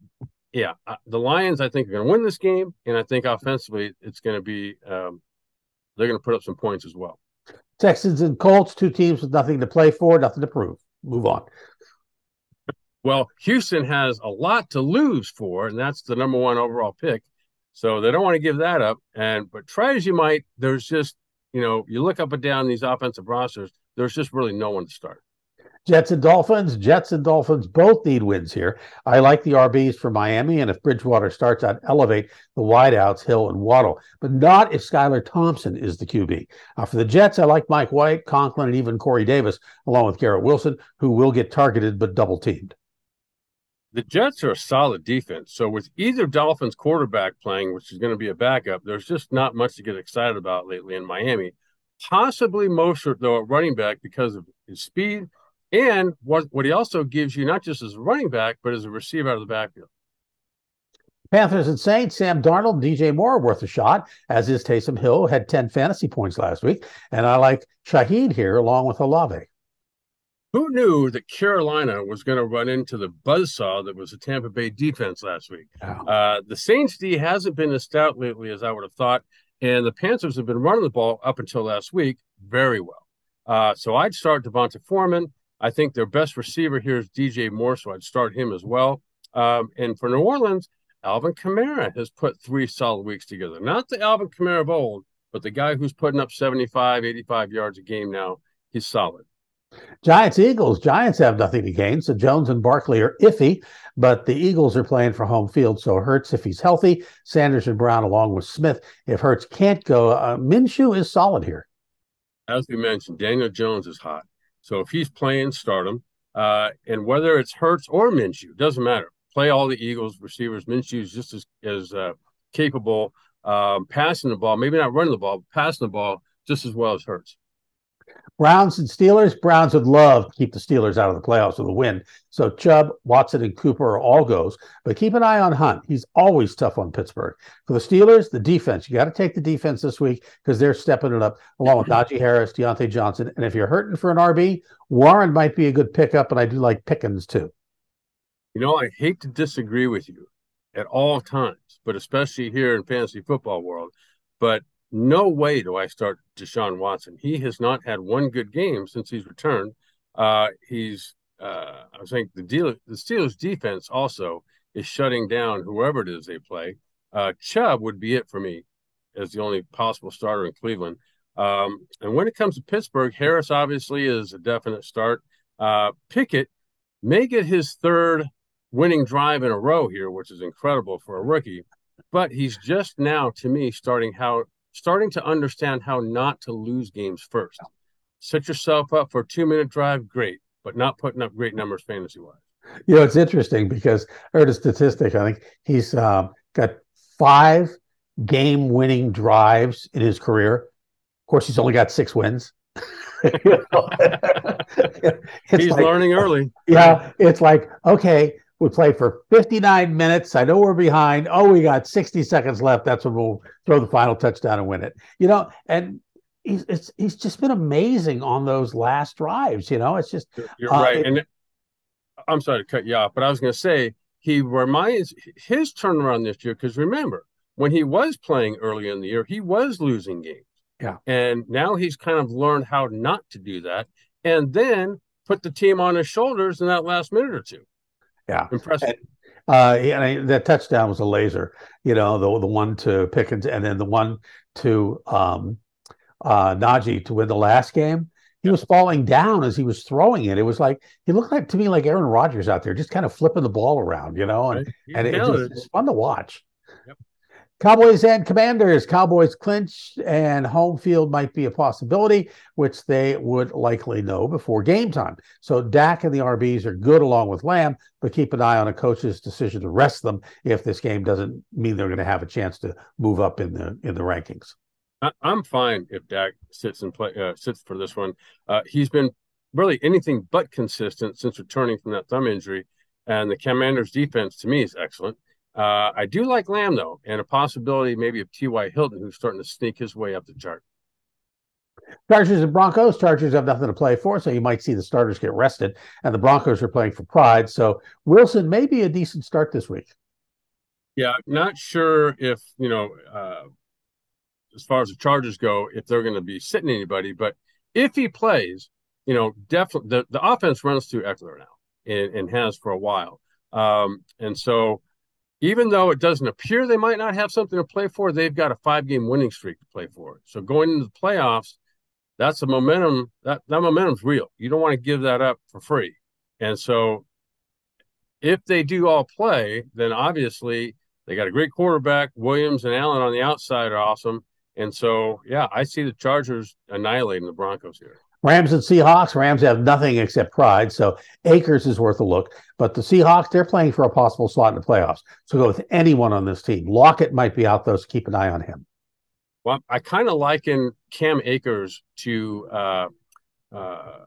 yeah, 0.52 0.72
the 1.06 1.18
Lions, 1.18 1.60
I 1.60 1.68
think, 1.68 1.88
are 1.88 1.92
going 1.92 2.06
to 2.06 2.10
win 2.10 2.22
this 2.22 2.38
game, 2.38 2.74
and 2.86 2.96
I 2.96 3.02
think 3.02 3.26
offensively, 3.26 3.92
it's 4.00 4.20
going 4.20 4.36
to 4.36 4.42
be 4.42 4.76
um, 4.86 5.20
they're 5.96 6.06
going 6.06 6.18
to 6.18 6.24
put 6.24 6.34
up 6.34 6.42
some 6.42 6.56
points 6.56 6.86
as 6.86 6.94
well. 6.94 7.18
Texans 7.78 8.22
and 8.22 8.38
Colts, 8.38 8.74
two 8.74 8.88
teams 8.88 9.20
with 9.20 9.30
nothing 9.30 9.60
to 9.60 9.66
play 9.66 9.90
for, 9.90 10.18
nothing 10.18 10.40
to 10.40 10.46
prove. 10.46 10.78
Move 11.04 11.26
on. 11.26 11.42
Well, 13.04 13.28
Houston 13.42 13.84
has 13.84 14.18
a 14.24 14.28
lot 14.28 14.70
to 14.70 14.80
lose 14.80 15.30
for, 15.30 15.68
and 15.68 15.78
that's 15.78 16.02
the 16.02 16.16
number 16.16 16.38
one 16.38 16.56
overall 16.56 16.96
pick. 16.98 17.22
So 17.76 18.00
they 18.00 18.10
don't 18.10 18.24
want 18.24 18.36
to 18.36 18.40
give 18.40 18.56
that 18.56 18.80
up. 18.80 18.96
And 19.14 19.50
but 19.50 19.66
try 19.66 19.94
as 19.94 20.06
you 20.06 20.14
might, 20.14 20.46
there's 20.56 20.86
just 20.86 21.14
you 21.52 21.60
know 21.60 21.84
you 21.86 22.02
look 22.02 22.18
up 22.18 22.32
and 22.32 22.42
down 22.42 22.66
these 22.66 22.82
offensive 22.82 23.28
rosters. 23.28 23.70
There's 23.98 24.14
just 24.14 24.32
really 24.32 24.54
no 24.54 24.70
one 24.70 24.86
to 24.86 24.90
start. 24.90 25.22
Jets 25.86 26.10
and 26.10 26.22
Dolphins. 26.22 26.78
Jets 26.78 27.12
and 27.12 27.22
Dolphins 27.22 27.66
both 27.66 28.04
need 28.06 28.22
wins 28.22 28.50
here. 28.50 28.80
I 29.04 29.18
like 29.18 29.42
the 29.42 29.52
RBs 29.52 29.96
for 29.96 30.10
Miami, 30.10 30.60
and 30.60 30.70
if 30.70 30.82
Bridgewater 30.82 31.28
starts, 31.28 31.64
I'd 31.64 31.76
elevate 31.86 32.30
the 32.56 32.62
wideouts, 32.62 33.22
Hill 33.22 33.50
and 33.50 33.60
Waddle, 33.60 34.00
but 34.22 34.32
not 34.32 34.72
if 34.72 34.80
Skylar 34.80 35.22
Thompson 35.22 35.76
is 35.76 35.98
the 35.98 36.06
QB. 36.06 36.46
Uh, 36.78 36.86
for 36.86 36.96
the 36.96 37.04
Jets, 37.04 37.38
I 37.38 37.44
like 37.44 37.68
Mike 37.68 37.92
White, 37.92 38.24
Conklin, 38.24 38.68
and 38.68 38.76
even 38.76 38.98
Corey 38.98 39.26
Davis, 39.26 39.58
along 39.86 40.06
with 40.06 40.18
Garrett 40.18 40.42
Wilson, 40.42 40.76
who 40.98 41.10
will 41.10 41.30
get 41.30 41.52
targeted 41.52 41.98
but 41.98 42.14
double 42.14 42.38
teamed. 42.38 42.74
The 43.96 44.04
Jets 44.04 44.44
are 44.44 44.52
a 44.52 44.56
solid 44.56 45.02
defense. 45.02 45.52
So 45.52 45.68
with 45.68 45.88
either 45.96 46.26
Dolphins 46.26 46.74
quarterback 46.74 47.32
playing, 47.42 47.74
which 47.74 47.92
is 47.92 47.98
going 47.98 48.12
to 48.12 48.18
be 48.18 48.28
a 48.28 48.34
backup, 48.34 48.82
there's 48.84 49.06
just 49.06 49.32
not 49.32 49.54
much 49.54 49.74
to 49.76 49.82
get 49.82 49.96
excited 49.96 50.36
about 50.36 50.68
lately 50.68 50.94
in 50.94 51.04
Miami. 51.04 51.52
Possibly 52.08 52.68
Mostert, 52.68 53.16
though, 53.18 53.38
at 53.38 53.48
running 53.48 53.74
back 53.74 53.98
because 54.00 54.36
of 54.36 54.46
his 54.68 54.82
speed– 54.82 55.24
and 55.72 56.14
what, 56.22 56.44
what 56.50 56.64
he 56.64 56.72
also 56.72 57.04
gives 57.04 57.36
you, 57.36 57.44
not 57.44 57.62
just 57.62 57.82
as 57.82 57.94
a 57.94 58.00
running 58.00 58.30
back, 58.30 58.58
but 58.62 58.72
as 58.72 58.84
a 58.84 58.90
receiver 58.90 59.30
out 59.30 59.34
of 59.34 59.40
the 59.40 59.52
backfield. 59.52 59.88
Panthers 61.30 61.66
and 61.66 61.78
Saints, 61.78 62.16
Sam 62.16 62.40
Darnold, 62.40 62.82
DJ 62.82 63.12
Moore 63.14 63.40
worth 63.40 63.62
a 63.62 63.66
shot, 63.66 64.08
as 64.28 64.48
is 64.48 64.62
Taysom 64.62 64.96
Hill, 64.96 65.26
had 65.26 65.48
10 65.48 65.70
fantasy 65.70 66.06
points 66.06 66.38
last 66.38 66.62
week. 66.62 66.84
And 67.10 67.26
I 67.26 67.36
like 67.36 67.66
Shaheed 67.84 68.32
here 68.32 68.56
along 68.56 68.86
with 68.86 69.00
Olave. 69.00 69.46
Who 70.56 70.70
knew 70.70 71.10
that 71.10 71.28
Carolina 71.28 72.02
was 72.02 72.22
going 72.22 72.38
to 72.38 72.44
run 72.46 72.66
into 72.66 72.96
the 72.96 73.10
buzzsaw 73.10 73.84
that 73.84 73.94
was 73.94 74.12
the 74.12 74.16
Tampa 74.16 74.48
Bay 74.48 74.70
defense 74.70 75.22
last 75.22 75.50
week? 75.50 75.66
Uh, 75.82 76.40
the 76.48 76.56
Saints 76.56 76.96
D 76.96 77.18
hasn't 77.18 77.56
been 77.56 77.74
as 77.74 77.84
stout 77.84 78.18
lately 78.18 78.48
as 78.48 78.62
I 78.62 78.72
would 78.72 78.82
have 78.82 78.94
thought. 78.94 79.22
And 79.60 79.84
the 79.84 79.92
Panthers 79.92 80.34
have 80.36 80.46
been 80.46 80.56
running 80.56 80.82
the 80.82 80.88
ball 80.88 81.20
up 81.22 81.38
until 81.38 81.64
last 81.64 81.92
week 81.92 82.16
very 82.42 82.80
well. 82.80 83.06
Uh, 83.44 83.74
so 83.74 83.96
I'd 83.96 84.14
start 84.14 84.44
D'Onta 84.44 84.80
Foreman. 84.82 85.34
I 85.60 85.68
think 85.68 85.92
their 85.92 86.06
best 86.06 86.38
receiver 86.38 86.80
here 86.80 86.96
is 86.96 87.10
DJ 87.10 87.50
Moore, 87.50 87.76
so 87.76 87.92
I'd 87.92 88.02
start 88.02 88.34
him 88.34 88.50
as 88.50 88.64
well. 88.64 89.02
Um, 89.34 89.68
and 89.76 89.98
for 89.98 90.08
New 90.08 90.20
Orleans, 90.20 90.70
Alvin 91.04 91.34
Kamara 91.34 91.94
has 91.98 92.08
put 92.08 92.40
three 92.40 92.66
solid 92.66 93.02
weeks 93.02 93.26
together. 93.26 93.60
Not 93.60 93.90
the 93.90 94.00
Alvin 94.00 94.28
Kamara 94.28 94.62
of 94.62 94.70
old, 94.70 95.04
but 95.34 95.42
the 95.42 95.50
guy 95.50 95.74
who's 95.74 95.92
putting 95.92 96.18
up 96.18 96.32
75, 96.32 97.04
85 97.04 97.52
yards 97.52 97.76
a 97.76 97.82
game 97.82 98.10
now. 98.10 98.38
He's 98.72 98.86
solid. 98.86 99.26
Giants 100.04 100.38
Eagles. 100.38 100.78
Giants 100.78 101.18
have 101.18 101.38
nothing 101.38 101.64
to 101.64 101.72
gain, 101.72 102.00
so 102.00 102.14
Jones 102.14 102.48
and 102.48 102.62
Barkley 102.62 103.00
are 103.00 103.16
iffy, 103.20 103.62
but 103.96 104.26
the 104.26 104.34
Eagles 104.34 104.76
are 104.76 104.84
playing 104.84 105.12
for 105.12 105.26
home 105.26 105.48
field, 105.48 105.80
so 105.80 105.96
Hurts 105.96 106.32
if 106.32 106.44
he's 106.44 106.60
healthy, 106.60 107.04
Sanders 107.24 107.66
and 107.66 107.76
Brown 107.78 108.04
along 108.04 108.34
with 108.34 108.44
Smith. 108.44 108.80
If 109.06 109.20
Hurts 109.20 109.46
can't 109.46 109.82
go, 109.84 110.10
uh, 110.10 110.36
Minshew 110.36 110.96
is 110.96 111.10
solid 111.10 111.44
here. 111.44 111.66
As 112.48 112.66
we 112.68 112.76
mentioned, 112.76 113.18
Daniel 113.18 113.48
Jones 113.48 113.86
is 113.86 113.98
hot. 113.98 114.22
So 114.60 114.80
if 114.80 114.90
he's 114.90 115.10
playing, 115.10 115.52
start 115.52 115.86
him. 115.86 116.02
Uh, 116.34 116.70
and 116.86 117.04
whether 117.04 117.38
it's 117.38 117.54
Hurts 117.54 117.88
or 117.88 118.10
Minshew, 118.10 118.56
doesn't 118.56 118.84
matter. 118.84 119.10
Play 119.34 119.50
all 119.50 119.66
the 119.66 119.84
Eagles 119.84 120.18
receivers. 120.20 120.66
Minshew 120.66 121.02
is 121.02 121.12
just 121.12 121.34
as, 121.34 121.46
as 121.64 121.92
uh, 121.92 122.12
capable 122.52 123.12
um, 123.44 123.86
passing 123.86 124.30
the 124.30 124.36
ball, 124.36 124.56
maybe 124.56 124.76
not 124.76 124.92
running 124.92 125.12
the 125.12 125.18
ball, 125.18 125.38
but 125.38 125.50
passing 125.52 125.86
the 125.86 125.90
ball 125.90 126.22
just 126.46 126.64
as 126.64 126.74
well 126.74 126.94
as 126.94 127.04
Hurts. 127.04 127.36
Browns 128.38 128.78
and 128.78 128.88
Steelers. 128.88 129.40
Browns 129.40 129.72
would 129.72 129.86
love 129.86 130.26
to 130.26 130.32
keep 130.36 130.52
the 130.52 130.58
Steelers 130.58 130.98
out 130.98 131.08
of 131.08 131.14
the 131.14 131.26
playoffs 131.26 131.58
with 131.58 131.68
a 131.68 131.72
win. 131.72 132.02
So 132.30 132.50
Chubb, 132.50 132.90
Watson, 133.04 133.42
and 133.42 133.56
Cooper 133.56 133.84
are 133.84 134.00
all 134.00 134.24
goes. 134.24 134.58
But 134.84 134.96
keep 134.96 135.14
an 135.14 135.22
eye 135.22 135.40
on 135.40 135.52
Hunt. 135.52 135.82
He's 135.86 136.04
always 136.14 136.54
tough 136.54 136.76
on 136.76 136.92
Pittsburgh. 136.92 137.34
For 137.66 137.72
the 137.72 137.78
Steelers, 137.78 138.30
the 138.30 138.40
defense. 138.40 138.90
You 138.90 138.94
got 138.94 139.06
to 139.06 139.10
take 139.10 139.34
the 139.34 139.40
defense 139.40 139.80
this 139.80 140.00
week 140.00 140.24
because 140.44 140.58
they're 140.58 140.74
stepping 140.74 141.14
it 141.14 141.22
up 141.22 141.38
along 141.60 141.78
with 141.78 141.86
Najee 141.86 142.18
Harris, 142.18 142.52
Diontae 142.52 142.90
Johnson. 142.90 143.32
And 143.36 143.44
if 143.44 143.54
you're 143.54 143.66
hurting 143.66 143.96
for 143.96 144.10
an 144.10 144.18
RB, 144.18 144.60
Warren 144.90 145.32
might 145.32 145.56
be 145.56 145.66
a 145.66 145.72
good 145.72 145.94
pickup. 145.94 146.30
And 146.30 146.38
I 146.38 146.46
do 146.46 146.58
like 146.58 146.84
Pickens 146.84 147.26
too. 147.26 147.50
You 148.54 148.60
know, 148.60 148.76
I 148.78 148.90
hate 148.96 149.20
to 149.20 149.28
disagree 149.28 149.86
with 149.86 150.08
you 150.08 150.26
at 150.74 150.86
all 150.86 151.20
times, 151.20 151.80
but 151.84 151.96
especially 151.96 152.50
here 152.50 152.74
in 152.74 152.84
fantasy 152.84 153.22
football 153.22 153.62
world. 153.62 153.92
But 154.40 154.62
no 154.92 155.28
way 155.28 155.62
do 155.62 155.76
I 155.76 155.86
start 155.86 156.18
Deshaun 156.36 156.78
Watson. 156.78 157.16
He 157.20 157.38
has 157.38 157.60
not 157.60 157.80
had 157.84 158.00
one 158.00 158.30
good 158.30 158.52
game 158.52 158.86
since 158.86 159.10
he's 159.10 159.26
returned. 159.26 159.72
Uh, 160.14 160.48
he's, 160.68 161.14
uh, 161.40 161.84
I 161.92 162.04
think 162.08 162.30
the 162.34 162.42
deal, 162.42 162.74
the 162.86 162.94
Steelers 162.94 163.36
defense 163.36 163.88
also 163.90 164.42
is 164.74 164.86
shutting 164.86 165.28
down 165.28 165.62
whoever 165.62 166.00
it 166.00 166.08
is 166.08 166.26
they 166.26 166.38
play. 166.38 166.76
Uh, 167.12 167.32
Chubb 167.40 167.80
would 167.80 167.98
be 167.98 168.14
it 168.14 168.28
for 168.28 168.40
me 168.40 168.64
as 169.16 169.32
the 169.32 169.42
only 169.42 169.62
possible 169.72 170.10
starter 170.10 170.46
in 170.46 170.52
Cleveland. 170.52 170.98
Um, 171.36 171.86
and 172.00 172.14
when 172.14 172.28
it 172.28 172.34
comes 172.34 172.56
to 172.56 172.62
Pittsburgh, 172.62 173.14
Harris 173.14 173.50
obviously 173.50 174.06
is 174.06 174.32
a 174.32 174.38
definite 174.38 174.84
start. 174.84 175.22
Uh, 175.58 175.92
Pickett 176.08 176.48
may 177.02 177.26
get 177.26 177.46
his 177.46 177.74
third 177.74 178.24
winning 178.70 179.04
drive 179.04 179.42
in 179.42 179.50
a 179.50 179.58
row 179.58 179.88
here, 179.88 180.10
which 180.10 180.30
is 180.30 180.42
incredible 180.42 181.00
for 181.04 181.18
a 181.18 181.22
rookie. 181.22 181.64
But 182.12 182.30
he's 182.32 182.58
just 182.58 182.98
now, 182.98 183.32
to 183.36 183.48
me, 183.48 183.70
starting 183.70 184.12
how 184.12 184.44
starting 184.76 185.10
to 185.10 185.24
understand 185.24 185.82
how 185.82 186.00
not 186.00 186.38
to 186.42 186.52
lose 186.52 186.90
games 186.90 187.26
first. 187.30 187.58
Set 188.20 188.46
yourself 188.46 188.92
up 188.92 189.10
for 189.10 189.22
a 189.22 189.26
two 189.26 189.46
minute 189.46 189.70
drive, 189.70 190.06
great, 190.06 190.40
but 190.64 190.76
not 190.76 190.98
putting 190.98 191.22
up 191.22 191.34
great 191.34 191.54
numbers 191.54 191.82
fantasy 191.82 192.20
wise. 192.20 192.34
You 192.86 192.96
know, 192.96 193.02
it's 193.02 193.16
interesting 193.16 193.68
because 193.68 194.06
I 194.34 194.38
heard 194.38 194.50
a 194.50 194.54
statistic. 194.54 195.14
I 195.14 195.24
think 195.24 195.42
he's 195.64 195.94
um, 195.94 196.34
got 196.52 196.74
five 197.18 197.70
game 198.26 198.68
winning 198.68 199.12
drives 199.12 199.88
in 199.94 200.02
his 200.02 200.18
career. 200.18 200.56
Of 200.56 201.26
course, 201.26 201.46
he's 201.46 201.58
only 201.58 201.72
got 201.72 201.90
six 201.90 202.14
wins. 202.14 202.52
he's 203.22 203.32
like, 205.70 205.84
learning 205.84 206.12
early. 206.12 206.52
Yeah, 206.68 207.12
it's 207.18 207.40
like, 207.40 207.70
okay, 207.86 208.34
we 208.58 208.68
played 208.68 208.96
for 208.96 209.22
59 209.30 209.96
minutes. 209.96 210.34
I 210.34 210.44
know 210.44 210.58
we're 210.58 210.74
behind. 210.74 211.28
Oh, 211.30 211.52
we 211.52 211.62
got 211.62 211.86
60 211.86 212.22
seconds 212.22 212.62
left. 212.62 212.84
That's 212.84 213.04
when 213.04 213.14
we'll 213.14 213.42
throw 213.66 213.80
the 213.80 213.86
final 213.86 214.16
touchdown 214.16 214.58
and 214.58 214.66
win 214.66 214.82
it. 214.82 214.94
You 215.18 215.28
know, 215.28 215.50
and 215.66 216.00
he's 216.42 216.64
it's 216.68 216.90
he's 216.96 217.16
just 217.16 217.40
been 217.40 217.50
amazing 217.50 218.22
on 218.22 218.44
those 218.44 218.74
last 218.74 219.16
drives. 219.16 219.70
You 219.70 219.78
know, 219.78 219.96
it's 219.96 220.10
just 220.10 220.28
you're, 220.36 220.48
you're 220.58 220.74
uh, 220.74 220.82
right. 220.82 220.96
It, 220.96 221.06
and 221.06 221.26
I'm 222.26 222.40
sorry 222.40 222.60
to 222.60 222.64
cut 222.64 222.86
you 222.86 222.94
off, 222.94 223.12
but 223.14 223.24
I 223.24 223.28
was 223.28 223.40
going 223.40 223.52
to 223.52 223.58
say 223.58 223.94
he 224.20 224.40
reminds 224.40 225.14
his 225.36 225.74
turnaround 225.74 226.24
this 226.24 226.42
year 226.44 226.54
because 226.54 226.78
remember 226.78 227.26
when 227.56 227.72
he 227.72 227.84
was 227.84 228.16
playing 228.16 228.56
early 228.56 228.88
in 228.88 229.00
the 229.00 229.08
year, 229.08 229.24
he 229.24 229.40
was 229.40 229.80
losing 229.80 230.22
games. 230.22 230.46
Yeah, 230.80 230.96
and 231.06 231.44
now 231.48 231.74
he's 231.74 231.96
kind 231.96 232.18
of 232.18 232.30
learned 232.30 232.66
how 232.66 232.88
not 232.90 233.22
to 233.30 233.38
do 233.38 233.62
that, 233.62 233.86
and 234.24 234.52
then 234.52 235.00
put 235.26 235.42
the 235.42 235.50
team 235.50 235.80
on 235.80 235.94
his 235.94 236.06
shoulders 236.06 236.60
in 236.60 236.68
that 236.68 236.84
last 236.84 237.12
minute 237.12 237.34
or 237.34 237.42
two. 237.42 237.64
Yeah, 238.28 238.48
impressive. 238.50 238.94
And, 239.48 239.54
uh, 239.54 240.04
and 240.04 240.28
that 240.28 240.44
touchdown 240.44 240.88
was 240.88 241.00
a 241.00 241.04
laser, 241.04 241.54
you 241.84 241.94
know, 241.94 242.18
the 242.18 242.40
the 242.40 242.46
one 242.46 242.76
to 242.76 243.06
Pickens 243.08 243.46
and 243.46 243.64
then 243.64 243.78
the 243.78 243.84
one 243.84 244.18
to 244.56 245.00
um, 245.06 245.58
uh, 246.24 246.54
Najee 246.56 247.04
to 247.06 247.14
win 247.14 247.28
the 247.28 247.36
last 247.36 247.72
game. 247.72 248.10
He 248.42 248.50
was 248.50 248.64
falling 248.64 249.04
down 249.04 249.42
as 249.42 249.56
he 249.56 249.64
was 249.64 249.82
throwing 249.82 250.26
it. 250.26 250.38
It 250.38 250.42
was 250.42 250.60
like 250.60 250.80
he 251.04 251.12
looked 251.12 251.32
like 251.32 251.48
to 251.48 251.56
me 251.56 251.68
like 251.68 251.86
Aaron 251.86 252.04
Rodgers 252.04 252.48
out 252.48 252.62
there, 252.62 252.74
just 252.74 252.90
kind 252.90 253.04
of 253.04 253.12
flipping 253.12 253.42
the 253.42 253.48
ball 253.48 253.80
around, 253.80 254.16
you 254.16 254.26
know, 254.26 254.52
and, 254.52 254.72
and 254.94 255.06
it, 255.06 255.16
just, 255.16 255.52
it's 255.52 255.66
fun 255.66 255.86
to 255.86 255.92
watch. 255.92 256.44
Cowboys 257.58 258.04
and 258.04 258.26
Commanders. 258.26 258.84
Cowboys 258.84 259.34
clinch 259.34 259.94
and 260.04 260.46
home 260.46 260.76
field 260.76 261.10
might 261.10 261.32
be 261.32 261.46
a 261.46 261.50
possibility, 261.50 262.28
which 262.54 262.84
they 262.84 263.16
would 263.16 263.52
likely 263.52 264.02
know 264.02 264.28
before 264.28 264.62
game 264.62 264.90
time. 264.90 265.16
So 265.40 265.62
Dak 265.62 266.04
and 266.04 266.14
the 266.14 266.18
RBs 266.18 266.66
are 266.66 266.74
good 266.74 267.00
along 267.00 267.28
with 267.28 267.44
Lamb, 267.44 267.76
but 268.02 268.12
keep 268.12 268.34
an 268.34 268.42
eye 268.42 268.58
on 268.58 268.68
a 268.68 268.74
coach's 268.74 269.22
decision 269.22 269.62
to 269.62 269.70
rest 269.70 270.02
them 270.02 270.20
if 270.44 270.64
this 270.64 270.80
game 270.80 271.02
doesn't 271.02 271.42
mean 271.52 271.76
they're 271.76 271.88
going 271.88 271.96
to 271.98 272.04
have 272.04 272.22
a 272.22 272.26
chance 272.26 272.58
to 272.58 272.74
move 272.98 273.20
up 273.20 273.40
in 273.40 273.54
the 273.54 273.78
in 273.82 273.94
the 273.94 274.02
rankings. 274.02 274.54
I'm 275.22 275.42
fine 275.42 275.86
if 275.90 276.06
Dak 276.08 276.34
sits 276.50 276.82
and 276.82 276.92
play 276.92 277.12
uh, 277.14 277.34
sits 277.36 277.62
for 277.64 277.78
this 277.78 277.96
one. 277.96 278.14
Uh, 278.48 278.62
he's 278.66 278.88
been 278.88 279.10
really 279.54 279.78
anything 279.82 280.26
but 280.30 280.50
consistent 280.50 281.18
since 281.18 281.38
returning 281.38 281.78
from 281.78 281.92
that 281.92 282.08
thumb 282.08 282.26
injury, 282.26 282.66
and 283.06 283.30
the 283.30 283.36
Commanders' 283.36 283.90
defense 283.90 284.36
to 284.38 284.48
me 284.48 284.62
is 284.62 284.76
excellent. 284.78 285.16
Uh, 285.56 285.90
I 285.96 286.06
do 286.06 286.24
like 286.24 286.48
Lamb 286.50 286.76
though, 286.76 287.00
and 287.06 287.20
a 287.20 287.24
possibility 287.24 287.96
maybe 287.96 288.20
of 288.20 288.30
T.Y. 288.30 288.70
Hilton, 288.70 289.00
who's 289.00 289.16
starting 289.16 289.40
to 289.40 289.48
sneak 289.48 289.78
his 289.78 289.96
way 289.96 290.14
up 290.14 290.26
the 290.26 290.34
chart. 290.34 290.62
Chargers 292.10 292.42
and 292.42 292.52
Broncos. 292.52 292.98
Chargers 292.98 293.32
have 293.32 293.46
nothing 293.46 293.68
to 293.68 293.72
play 293.72 293.96
for, 293.96 294.18
so 294.18 294.30
you 294.30 294.40
might 294.40 294.62
see 294.62 294.74
the 294.74 294.82
starters 294.82 295.18
get 295.18 295.32
rested, 295.32 295.76
and 296.04 296.14
the 296.14 296.18
Broncos 296.18 296.62
are 296.62 296.68
playing 296.68 296.92
for 296.92 297.04
pride. 297.04 297.48
So 297.48 297.80
Wilson 298.04 298.48
may 298.48 298.66
be 298.66 298.82
a 298.82 298.88
decent 298.88 299.24
start 299.24 299.52
this 299.52 299.68
week. 299.68 299.86
Yeah, 300.94 301.14
not 301.26 301.56
sure 301.56 302.16
if 302.18 302.40
you 302.58 302.68
know, 302.68 302.90
uh, 303.12 303.44
as 304.54 304.64
far 304.64 304.82
as 304.82 304.88
the 304.88 304.96
Chargers 304.96 305.38
go, 305.38 305.68
if 305.74 305.86
they're 305.86 306.02
going 306.02 306.14
to 306.14 306.20
be 306.20 306.38
sitting 306.38 306.70
anybody, 306.70 307.12
but 307.12 307.34
if 307.74 307.94
he 307.94 308.08
plays, 308.08 308.70
you 309.06 309.14
know, 309.14 309.32
definitely 309.48 309.88
the, 309.90 310.06
the 310.10 310.26
offense 310.26 310.64
runs 310.64 310.86
through 310.86 311.04
Ekeler 311.04 311.38
now 311.38 311.46
and, 311.86 312.14
and 312.14 312.30
has 312.30 312.56
for 312.56 312.72
a 312.72 312.78
while, 312.78 313.20
um, 313.52 314.04
and 314.18 314.36
so 314.36 314.80
even 315.40 315.68
though 315.68 315.90
it 315.90 315.98
doesn't 315.98 316.26
appear 316.26 316.66
they 316.66 316.76
might 316.76 316.98
not 316.98 317.14
have 317.14 317.30
something 317.30 317.58
to 317.58 317.64
play 317.64 317.88
for, 317.88 318.12
they've 318.12 318.34
got 318.34 318.52
a 318.52 318.56
five 318.56 318.86
game 318.86 319.08
winning 319.08 319.30
streak 319.30 319.58
to 319.58 319.66
play 319.72 319.86
for. 319.86 320.20
So 320.24 320.40
going 320.40 320.70
into 320.70 320.84
the 320.86 321.00
playoffs, 321.00 321.54
that's 322.18 322.42
a 322.42 322.46
momentum 322.46 323.10
that 323.24 323.42
that 323.48 323.60
momentum's 323.60 324.02
real. 324.02 324.32
You 324.38 324.48
don't 324.48 324.60
want 324.60 324.72
to 324.72 324.80
give 324.80 325.02
that 325.02 325.20
up 325.20 325.38
for 325.48 325.60
free. 325.60 325.94
And 326.40 326.58
so 326.58 327.04
if 328.22 328.44
they 328.46 328.62
do 328.62 328.88
all 328.88 329.04
play, 329.04 329.64
then 329.74 329.92
obviously 329.92 330.74
they 331.06 331.14
got 331.14 331.28
a 331.28 331.32
great 331.32 331.52
quarterback. 331.52 332.10
Williams 332.14 332.64
and 332.64 332.74
Allen 332.74 333.02
on 333.02 333.12
the 333.12 333.22
outside 333.22 333.72
are 333.72 333.78
awesome. 333.78 334.24
And 334.56 334.74
so, 334.74 335.20
yeah, 335.26 335.46
I 335.52 335.64
see 335.64 335.82
the 335.82 335.92
Chargers 335.92 336.56
annihilating 336.68 337.26
the 337.26 337.32
Broncos 337.32 337.78
here. 337.78 337.98
Rams 338.26 338.52
and 338.52 338.60
Seahawks. 338.60 339.14
Rams 339.14 339.40
have 339.42 339.60
nothing 339.60 339.98
except 339.98 340.32
pride, 340.32 340.72
so 340.72 340.98
Akers 341.24 341.64
is 341.64 341.78
worth 341.78 342.00
a 342.00 342.04
look. 342.04 342.34
But 342.58 342.74
the 342.74 342.80
Seahawks, 342.80 343.30
they're 343.30 343.44
playing 343.44 343.70
for 343.70 343.84
a 343.84 343.90
possible 343.90 344.28
slot 344.28 344.52
in 344.52 344.60
the 344.60 344.66
playoffs. 344.66 345.00
So 345.26 345.38
go 345.38 345.46
with 345.46 345.64
anyone 345.70 346.12
on 346.12 346.24
this 346.24 346.42
team. 346.42 346.66
Lockett 346.66 347.12
might 347.12 347.36
be 347.36 347.46
out 347.46 347.64
though, 347.64 347.76
so 347.76 347.86
keep 347.88 348.08
an 348.08 348.16
eye 348.16 348.28
on 348.28 348.40
him. 348.40 348.66
Well, 349.44 349.60
I 349.68 349.78
kind 349.78 350.08
of 350.08 350.14
liken 350.18 350.72
Cam 350.90 351.20
Akers 351.24 351.84
to 351.98 352.48
uh, 352.52 352.86
uh, 353.54 353.58
uh, 353.58 354.02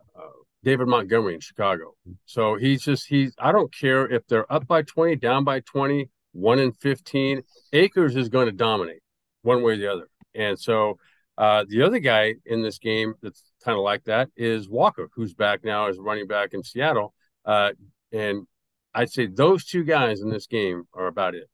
David 0.66 0.88
Montgomery 0.88 1.36
in 1.36 1.40
Chicago. 1.40 1.96
So 2.26 2.56
he's 2.56 2.84
just 2.84 3.08
he's. 3.08 3.34
I 3.40 3.54
don't 3.54 3.74
care 3.74 4.06
if 4.06 4.28
they're 4.28 4.52
up 4.52 4.68
by 4.68 4.82
twenty, 4.82 5.16
down 5.16 5.46
by 5.46 5.62
twenty, 5.62 6.10
one 6.34 6.60
in 6.60 6.74
fifteen. 6.74 7.44
Akers 7.72 8.18
is 8.18 8.28
going 8.28 8.48
to 8.48 8.52
dominate 8.52 9.02
one 9.44 9.64
way 9.64 9.74
or 9.74 9.78
the 9.78 9.88
other. 9.88 10.10
And 10.36 10.60
so 10.60 11.00
uh, 11.38 11.64
the 11.70 11.84
other 11.84 12.00
guy 12.00 12.36
in 12.46 12.62
this 12.62 12.80
game 12.80 13.14
that's 13.22 13.44
kind 13.64 13.78
of 13.78 13.84
like 13.84 14.04
that 14.06 14.30
is 14.36 14.70
Walker, 14.70 15.10
who's 15.14 15.34
back 15.34 15.64
now 15.64 15.88
as 15.88 15.98
running 15.98 16.28
back 16.28 16.54
in 16.54 16.64
Seattle. 16.64 17.14
Uh, 17.46 17.72
and 18.12 18.48
I'd 18.94 19.12
say 19.12 19.28
those 19.28 19.66
two 19.66 19.84
guys 19.84 20.22
in 20.22 20.30
this 20.30 20.48
game 20.48 20.84
are 20.94 21.08
about 21.08 21.36
it. 21.36 21.50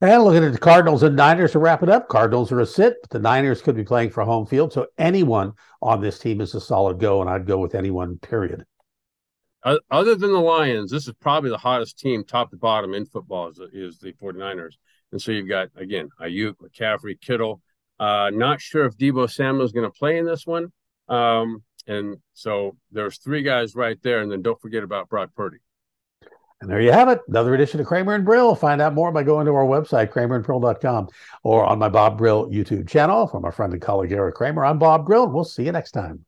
And 0.00 0.24
looking 0.24 0.42
at 0.42 0.52
the 0.52 0.58
Cardinals 0.58 1.04
and 1.04 1.14
Niners 1.14 1.52
to 1.52 1.60
wrap 1.60 1.82
it 1.84 1.88
up, 1.88 2.08
Cardinals 2.08 2.50
are 2.50 2.58
a 2.58 2.66
sit, 2.66 2.96
but 3.02 3.10
the 3.10 3.20
Niners 3.20 3.62
could 3.62 3.76
be 3.76 3.84
playing 3.84 4.10
for 4.10 4.24
home 4.24 4.46
field. 4.46 4.72
So 4.72 4.88
anyone 4.98 5.52
on 5.80 6.00
this 6.00 6.18
team 6.18 6.40
is 6.40 6.54
a 6.56 6.60
solid 6.60 6.98
go, 6.98 7.20
and 7.20 7.30
I'd 7.30 7.46
go 7.46 7.58
with 7.58 7.76
anyone, 7.76 8.18
period. 8.18 8.64
Other 9.64 10.16
than 10.16 10.32
the 10.32 10.40
Lions, 10.40 10.90
this 10.90 11.06
is 11.06 11.14
probably 11.20 11.50
the 11.50 11.58
hottest 11.58 12.00
team, 12.00 12.24
top 12.24 12.50
to 12.50 12.56
bottom, 12.56 12.94
in 12.94 13.06
football 13.06 13.48
is, 13.48 13.60
is 13.72 13.98
the 14.00 14.12
49ers. 14.14 14.74
And 15.12 15.22
so 15.22 15.30
you've 15.30 15.48
got, 15.48 15.68
again, 15.76 16.08
Aiyuk, 16.20 16.54
McCaffrey, 16.56 17.20
Kittle, 17.20 17.62
uh, 18.00 18.30
not 18.34 18.60
sure 18.60 18.86
if 18.86 18.96
Deebo 18.96 19.30
Samuel 19.30 19.64
is 19.64 19.70
going 19.70 19.88
to 19.88 19.96
play 19.96 20.18
in 20.18 20.26
this 20.26 20.44
one. 20.44 20.72
Um, 21.12 21.62
and 21.86 22.16
so 22.32 22.76
there's 22.90 23.18
three 23.18 23.42
guys 23.42 23.74
right 23.74 23.98
there. 24.02 24.20
And 24.20 24.32
then 24.32 24.42
don't 24.42 24.60
forget 24.60 24.82
about 24.82 25.08
Brock 25.08 25.30
Purdy. 25.36 25.58
And 26.60 26.70
there 26.70 26.80
you 26.80 26.92
have 26.92 27.08
it. 27.08 27.20
Another 27.26 27.54
edition 27.54 27.80
of 27.80 27.86
Kramer 27.86 28.14
and 28.14 28.24
Brill. 28.24 28.54
Find 28.54 28.80
out 28.80 28.94
more 28.94 29.10
by 29.10 29.24
going 29.24 29.46
to 29.46 29.54
our 29.54 29.64
website, 29.64 30.12
kramerandbrill.com, 30.12 31.08
or 31.42 31.64
on 31.64 31.78
my 31.80 31.88
Bob 31.88 32.16
Brill 32.16 32.48
YouTube 32.50 32.88
channel 32.88 33.26
from 33.26 33.44
our 33.44 33.50
friend 33.50 33.72
and 33.72 33.82
colleague 33.82 34.12
Eric 34.12 34.36
Kramer. 34.36 34.64
I'm 34.64 34.78
Bob 34.78 35.04
Brill. 35.04 35.26
We'll 35.26 35.44
see 35.44 35.64
you 35.64 35.72
next 35.72 35.90
time. 35.90 36.24